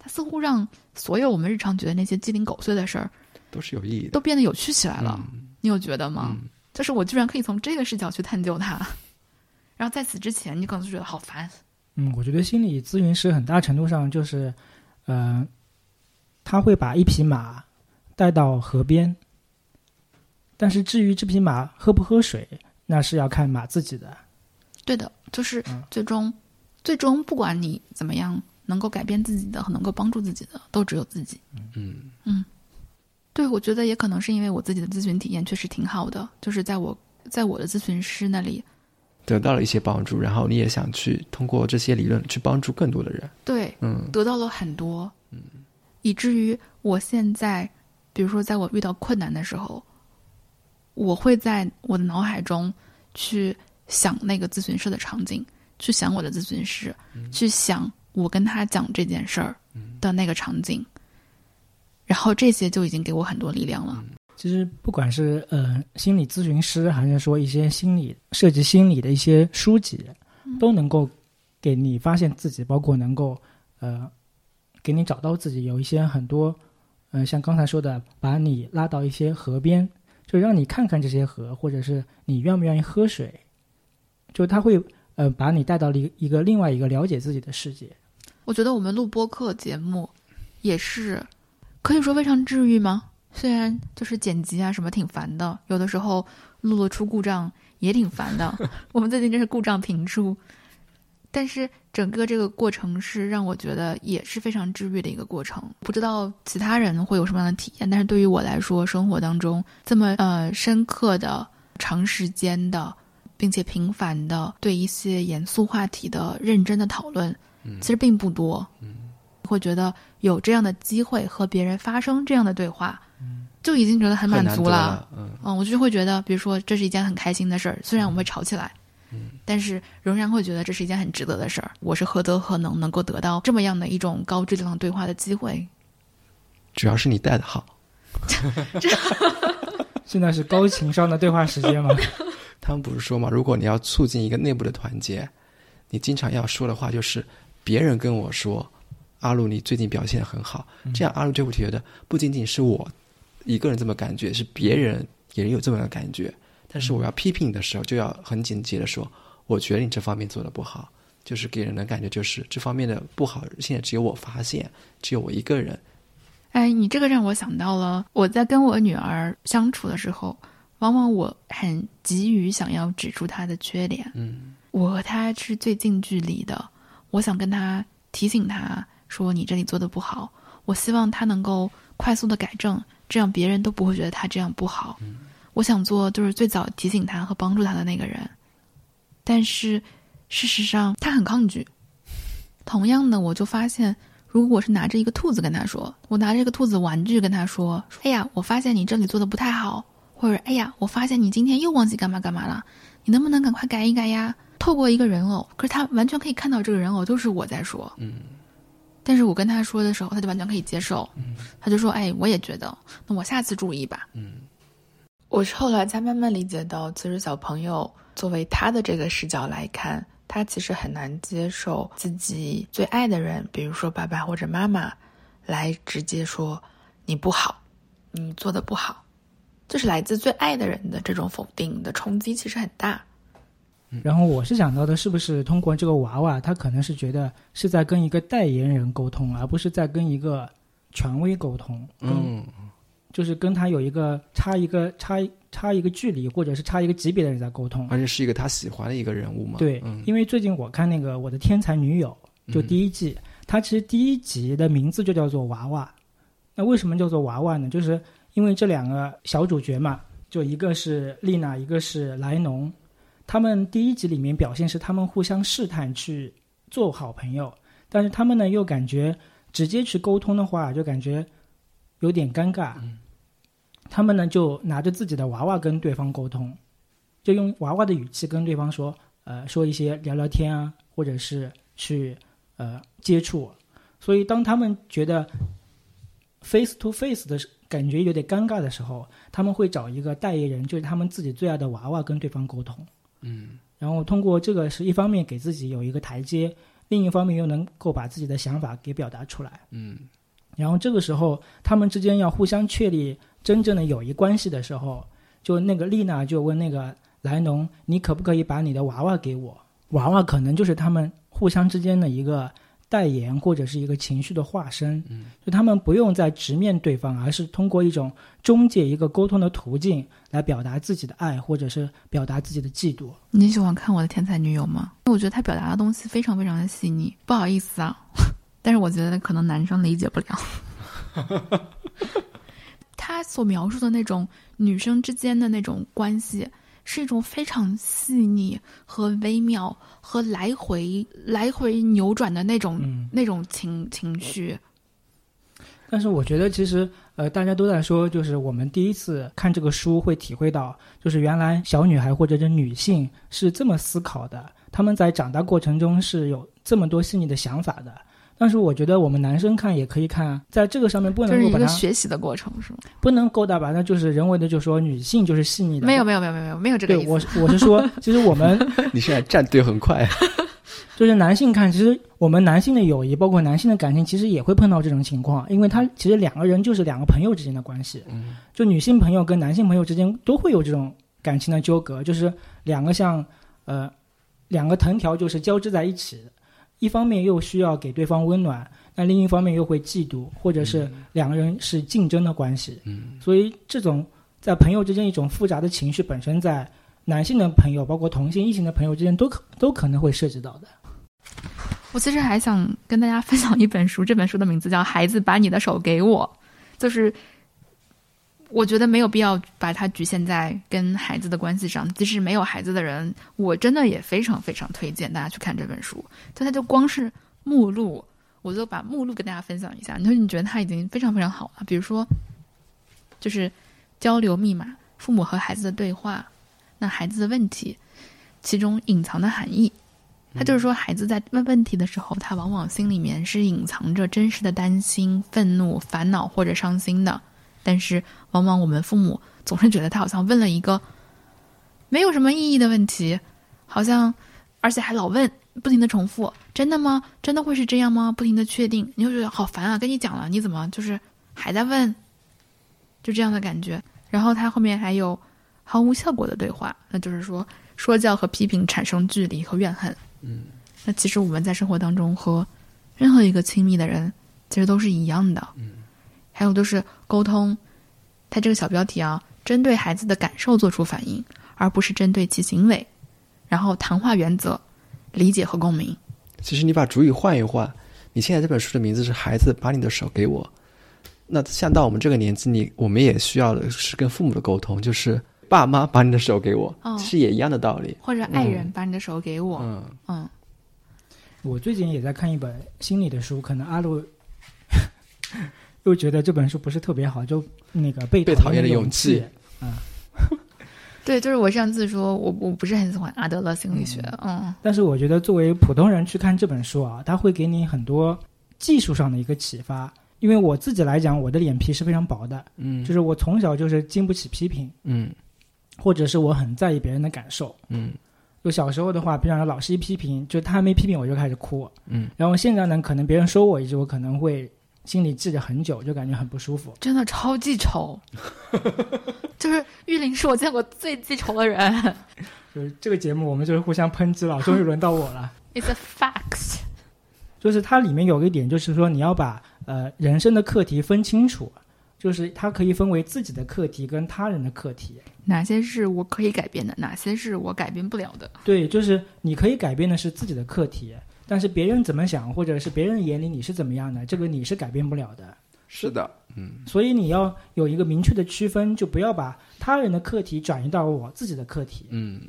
[0.00, 3.10] 他似乎让所有我们日常觉得那些鸡零狗碎的事儿
[3.50, 5.18] 都是有意义的，都变得有趣起来了。
[5.32, 6.36] 嗯你有觉得吗？
[6.40, 8.80] 嗯就是我居然可以从这个视角去探究它，
[9.76, 11.48] 然后在此之前，你可能就觉得好烦。
[11.94, 14.52] 嗯，我觉得心理咨询师很大程度上就是，
[15.04, 15.46] 呃，
[16.42, 17.62] 他会把一匹马
[18.16, 19.14] 带到河边，
[20.56, 22.48] 但是至于这匹马喝不喝水，
[22.86, 24.16] 那是要看马自己的。
[24.84, 26.32] 对的，就是嗯最终，
[26.82, 31.40] 最终不管你怎么样，能够改变自己的和能够帮助自己的，都只有自己。
[31.74, 32.10] 嗯。
[32.24, 32.44] 嗯
[33.34, 36.96] 对，我觉得也可能是因为我自己的咨询体验确实挺好的，就是在我
[37.30, 38.62] 在我的咨询师那里，
[39.24, 43.30] 得到了一些帮助，然后你也想去通过这些理论去帮助更多的人。
[43.44, 44.10] 对嗯。
[44.12, 45.10] 得到了很多，
[46.02, 47.68] 以至于我现在，
[48.12, 49.82] 比如说在我遇到困难的时候，
[50.92, 52.72] 我会在我的脑海中
[53.14, 53.56] 去
[53.88, 55.42] 想那个咨询师的场景，
[55.78, 56.94] 去想我的咨询师，
[57.30, 59.56] 去想我跟他讲这件事儿
[60.00, 60.84] 的那个场景，
[62.04, 64.04] 然后这些就已经给我很多力量了。
[64.36, 70.04] 其实不管是呃心理咨询师，还是说一些心理涉及心理的一些书籍，
[70.58, 71.08] 都能够
[71.60, 73.40] 给你发现自己，包括能够
[73.78, 74.10] 呃
[74.82, 76.54] 给你找到自己，有一些很多
[77.12, 79.88] 呃像刚才说的，把你拉到一些河边，
[80.26, 83.32] 就让你看看这些河，或者是你愿不愿意喝水，
[84.34, 84.82] 就他会
[85.14, 87.88] 呃把你带到了一个一个另外一个了解自己的世界。
[88.44, 90.08] 我觉得我们录播客节目
[90.62, 91.24] 也是
[91.82, 93.04] 可以说非常治愈吗？
[93.32, 96.24] 虽然就是剪辑啊什么挺烦的，有的时候
[96.60, 98.56] 录了出故障也挺烦的。
[98.92, 100.36] 我们最近真是故障频出，
[101.30, 105.62] 但是整个这个过程是让我觉得也是非常治愈的一个过程。
[105.80, 111.46] 不知道其他人会有什么样的体验，但是对于我来说，生活当中这么呃深刻的、
[111.78, 112.94] 长时间的，
[113.36, 117.34] 并且频繁的对一些严肃话题的认真的讨论，
[117.80, 118.66] 其实并不多。
[119.44, 122.98] 会觉得有这样的机会和别人发生这样的对话，
[123.62, 124.70] 就已经觉得很满足了。
[124.70, 125.08] 了。
[125.14, 128.72] 嗯嗯，我就会觉得，比如说这是一件很开心的事儿，虽然我们会吵起来，
[129.44, 131.70] 但是仍然会觉得这是一件很值得的事儿。
[131.80, 135.66] 我是何德何能能够得到这么样的一种高质量对话的机会？
[136.74, 137.66] 主要是你带的好。
[140.06, 141.94] 现在是高情商的对话时间吗？
[142.60, 145.28] 他们不是说嘛，如果你要促进一个内部的团结，
[145.90, 147.26] 你经常要说的话就是
[147.64, 148.68] 别人跟我说，
[149.20, 152.88] 阿鲁你最近表现很好，这样阿鲁就会觉得不仅仅是我
[153.44, 156.32] 一个人这么感觉，是别人也有这么的感觉。
[156.68, 159.10] 但是我要批评你的时候，就要很简洁的说，
[159.46, 160.90] 我觉得你这方面做的不好，
[161.22, 164.70] 就是给人的感觉就是这方面的不好，现在只有我发现，
[165.02, 165.78] 只有我一个人。
[166.52, 170.36] 哎，你这个让我想到了，我在跟我女儿相处的时候，
[170.80, 174.10] 往往我很急于想要指出她的缺点。
[174.14, 176.68] 嗯我和她是最近距离的，
[177.12, 180.28] 我想跟他提醒他说你这里做的不好，
[180.64, 184.98] 我希望他能够快速的改正，这样别人都不会觉得他这样不好。
[185.52, 188.28] 我想做就是最早提醒他和帮助他的那个人，
[189.22, 189.80] 但是
[190.28, 191.64] 事实上他很抗拒。
[192.64, 193.94] 同样的，我就发现。
[194.28, 199.84] 如果我是拿着一个兔子跟他说，我拿着一个兔子玩具跟他说：“哎呀，我发现你这里做的不太好，
[200.14, 202.64] 或者哎呀，我发现你今天又忘记干嘛干嘛了，
[203.04, 208.14] 你能不能赶快改一改呀？”透过一个人偶，可是他完全可以看到这个人偶就是我在说，嗯。
[209.02, 211.34] 但是我跟他说的时候，他就完全可以接受，嗯。
[211.60, 214.34] 他就说：“哎，我也觉得，那我下次注意吧。”嗯。
[215.28, 224.92] 我是后来才慢慢理解到，其实小朋友作为他的这个视角来看，他其实很难接受自己最爱的人，比如说爸爸或者妈妈，
[225.44, 226.62] 来直接说
[227.04, 227.60] 你不好，
[228.12, 229.01] 你做的不好，
[229.72, 233.02] 就是来自最爱的人的这种否定的冲击，其实很大。
[234.02, 240.46] 然后我是想到的，是不是通过这个娃娃，他可能是觉得是在跟一个代言人沟通，而不是在跟一个
[240.90, 242.44] 权威沟通，嗯，
[243.14, 247.88] 就是跟他有一个差一个差差一个距离，或者是差一个级别的人在沟通。
[247.88, 249.58] 而且是一个他喜欢的一个人物嘛。
[249.58, 252.14] 对，嗯因为最近我看那个《我的天才女友》，
[252.52, 253.16] 就第一季，
[253.46, 255.90] 它其实第一集的名字就叫做娃娃。
[256.54, 257.70] 那为什么叫做娃娃呢？
[257.70, 257.98] 就是
[258.34, 262.72] 因为这两个小主角嘛，就一个是丽娜，一个是莱农，
[263.26, 266.32] 他们第一集里面表现是他们互相试探去
[266.70, 267.52] 做好朋友，
[267.88, 269.16] 但是他们呢又感觉
[269.52, 271.24] 直接去沟通的话，就感觉
[272.00, 272.74] 有点尴尬。
[273.90, 276.56] 他们呢就拿着自己的娃娃跟对方沟通，
[277.22, 282.16] 就用娃娃的语气跟对方说，呃，说一些聊聊天啊，或者是去
[282.56, 283.50] 呃接触。
[284.00, 285.28] 所以当他们觉得
[286.40, 292.76] face to face 的时感觉有点尴尬的时候，他们会找一个代言人，就是他们自己最爱的娃娃跟对方沟通。
[293.22, 296.54] 嗯，然后通过这个是一方面给自己有一个台阶，
[296.88, 299.60] 另一方面又能够把自己的想法给表达出来。
[299.70, 299.96] 嗯，
[300.54, 305.02] 然后这个时候他们之间要互相确立真正的友谊关系的时候，
[305.42, 309.56] 就那个丽娜就问那个莱农：“你可不可以把你的娃娃给我？”
[309.96, 312.50] 娃娃可能就是他们互相之间的一个
[312.92, 315.02] 代言或者是一个情绪的化身。
[315.08, 318.12] 嗯，就他们不用再直面对方，而是通过一种
[318.42, 323.08] 中介一个沟通的途径来表达自己的爱，或者是表达自己的嫉妒。
[323.30, 324.92] 你喜欢看我的天才女友吗？
[325.06, 327.16] 我觉得他表达的东西非常非常的细腻。
[327.24, 327.98] 不好意思啊，
[328.60, 330.26] 但是我觉得可能男生理解不了。
[332.96, 334.28] 他所描述的那种
[334.58, 336.46] 女生之间的那种关系，
[336.84, 344.58] 是一种非常细腻和微妙和来回来回扭转的那种、嗯那种情情绪。
[345.88, 357.94] 但是我觉得，其实呃，大家都在说，就是我们第一次看这个书会体会到，就是原来小女孩或者是女性是这么思考的，她们在长大过程中是有这么多细腻的想法的。
[358.38, 362.78] 但是我觉得我们男生看也可以看，在这个上面不能够把它学习的过程，是吗？
[363.00, 365.86] 不能够大把它就是人为的就说女性就是细腻的。
[365.86, 367.04] 没有，没有，没有，没有，没有这个意思。
[367.04, 368.58] 对我我是说， 其实我们
[368.92, 370.06] 你现在站队很快。
[370.94, 378.04] 就是男性看，其实我们男性的友谊，包括男性的感情，其实也会碰到这种情况，因为他其实两个人就是两个朋友之间的关系。
[378.08, 383.24] 嗯，就女性朋友跟男性朋友之间都会有这种感情的纠葛，就是两个像
[383.64, 383.90] 呃
[384.48, 386.30] 两个藤条就是交织在一起的，
[386.82, 392.76] 一方面又需要给对方温暖，那另一方面又会嫉妒，或者是两个人是竞争的关系。
[392.84, 394.04] 嗯，所以这种
[394.40, 396.68] 在朋友之间一种复杂的情绪，本身在
[397.04, 400.66] 男性的朋友，包括同性、异性的朋友之间都可都可能会涉及到的。
[401.92, 406.28] 我其实还想跟大家分享一本书，这本书的名字叫《孩子把你的手给我》，
[406.82, 407.14] 就是
[408.52, 411.88] 我觉得没有必要把它局限在跟孩子的关系上。
[411.94, 416.04] 即使没有孩子的人，我真的也非常非常推荐大家去看这本书。
[416.34, 417.10] 就它就光是
[417.44, 418.04] 目录，
[418.42, 419.96] 我就把目录跟大家分享一下。
[419.96, 422.06] 你说你觉得它已经非常非常好了，比如说
[423.18, 423.50] 就是
[423.98, 426.26] 交流密码、父母和孩子的对话，
[426.78, 427.76] 那孩子的问题，
[428.42, 429.72] 其中隐藏的含义。
[430.34, 437.20] 他就是说，孩子在问问题的时候，他往往心里面是隐藏着真实的担心、愤怒、烦恼或者伤心的。
[437.62, 438.02] 但是，
[438.32, 440.80] 往往我们父母总是觉得他好像问了一个
[441.88, 443.18] 没有什么意义的问题，
[443.66, 444.12] 好像
[444.60, 445.30] 而且还老问，
[445.62, 447.02] 不停的重复：“真的吗？
[447.22, 449.78] 真的会是这样吗？”不停的确定，你就觉得好烦啊！
[449.78, 450.98] 跟你讲了，你怎么就是
[451.34, 451.94] 还在问？
[453.02, 453.82] 就这样的感觉。
[454.10, 455.18] 然后他后面还有
[455.64, 457.46] 毫无效果的对话，那就是说
[457.76, 459.94] 说教和批评产生距离和怨恨。
[460.20, 460.44] 嗯，
[460.84, 462.46] 那其实我们在生活当中和
[462.96, 464.12] 任何一个亲密的人，
[464.50, 465.48] 其实都是一样的。
[465.56, 465.72] 嗯，
[466.32, 467.56] 还有就是沟通，
[468.28, 471.24] 它这个小标题啊，针对孩子的感受做出反应，
[471.56, 472.84] 而不是针对其行为。
[473.48, 474.60] 然后谈话原则，
[475.12, 475.94] 理解和共鸣。
[476.40, 477.70] 其实你把主语换一换，
[478.12, 480.50] 你现在这本书的名字是“孩子把你的手给我”，
[481.28, 487.96] 那像到我们这个年纪，你我们也需要的是跟父母的沟通，就是爸妈把你的手给我，哦其实也一样的道理。
[488.00, 490.28] 或者爱人嗯把你的手给我，嗯，嗯，
[491.42, 494.02] 我最近也在看一本心理的书，可能阿路
[495.84, 499.22] 又觉得这本书不是特别好，就那个被被讨厌的勇勇气。
[501.04, 508.16] 对，就是我上次说我我不是很喜欢阿德勒心理学，嗯但是我觉得作为普通人去看这本书啊，它会给你很多
[508.60, 509.92] 技术上的一个启发。
[510.20, 515.10] 因为我自己来讲，我的脸皮是非常薄的，嗯，就是我从小就是经不起批评，嗯
[515.76, 517.52] 或者是我很在意别人的感受。
[517.68, 517.92] 嗯
[518.44, 521.68] 就小时候的话，比方说老师一批评，就他还没批评我就开始哭。
[521.86, 524.48] 嗯，然后现在呢，可能别人说我一句，我可能会
[524.84, 526.74] 心里记着很久，就感觉很不舒服。
[526.80, 528.00] 真的超记仇，
[529.38, 531.94] 就是玉林是我见过最记仇的人。
[532.54, 535.32] 就是这个节目，我们就是互相抨击了，终于轮到我了。
[535.54, 536.60] It's a fact。
[537.40, 541.50] 就是它里面有一点，就是说你要把呃人生的课题分清楚，
[541.98, 545.00] 就是它可以分为自己的课题跟他人的课题。
[545.24, 548.30] 哪些是我可以改变的，哪些是我改变不了的？
[548.44, 550.94] 对，就是你可以改变的是自己的课题，
[551.26, 555.36] 但是别人怎么想，或者是别人眼里你是怎么样的，这个你是改变不了的。
[555.68, 562.20] 是的，嗯所以你要有一个明确的区分，就不要把他人的课题转移到我自己的课题，嗯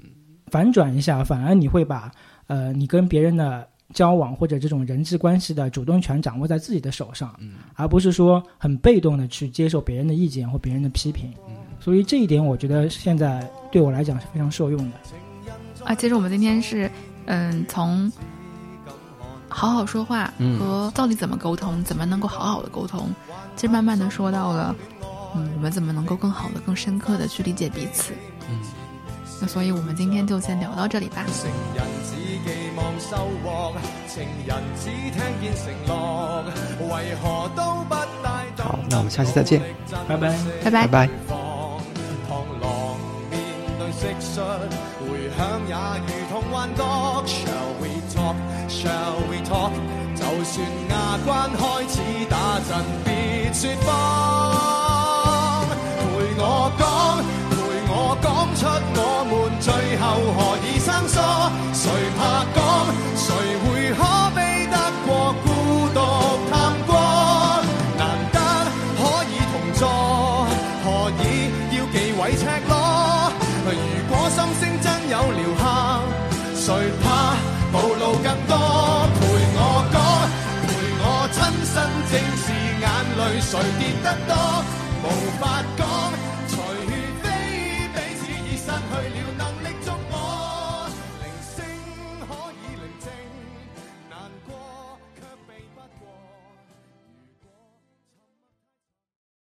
[0.48, 2.10] 反转一下，反而你会把
[2.48, 11.34] 呃你跟别人的交往或者这种人际关系的主动权掌握在自己的手上，嗯而不是说很被动的去接受别人的意见或别人的批评。
[11.50, 14.98] 嗯所以这一点，我觉得现在对我来讲是非常受用的。
[15.84, 16.90] 啊，其实我们今天是，
[17.26, 18.10] 嗯，从
[19.54, 23.10] 好好说话嗯和到底怎么沟通，怎么能够好好的沟通，
[23.56, 24.76] 其实慢慢的说到了，
[25.36, 28.14] 嗯，我们怎么能够更好的、更深刻的去理解彼此。
[28.50, 28.60] 嗯，
[29.40, 31.24] 那所以我们今天就先聊到这里吧。
[31.28, 33.74] 成人只寄望收穫，
[34.08, 35.94] 情人只聽見承諾，
[36.94, 39.62] 為何都不帶動好，那我们下期再見，
[40.08, 40.36] 拜拜。
[40.64, 40.88] 拜拜拜。
[40.88, 41.10] 拜。
[42.28, 42.32] 螳
[42.62, 42.98] 螂
[43.30, 43.40] 面
[43.78, 44.42] 對蟋蟀，
[45.00, 45.72] 回響也
[46.08, 46.82] 如同幻覺。
[48.84, 48.90] 就
[50.44, 50.54] 算
[50.90, 51.96] 牙关开始
[52.30, 52.36] 打
[52.68, 52.70] 震
[53.06, 53.08] 别
[53.54, 53.88] 说谎。
[55.98, 56.02] 陪
[56.38, 56.42] 我
[56.78, 56.82] 讲
[57.50, 57.52] 陪
[57.88, 58.26] 我讲
[58.56, 58.62] 出
[58.96, 59.32] 我们
[59.62, 60.04] 最后
[60.36, 61.16] 何以生疏？
[61.74, 61.82] 谁
[62.18, 62.22] 怕
[62.54, 62.58] 讲
[63.16, 63.26] 谁
[84.16, 84.53] 我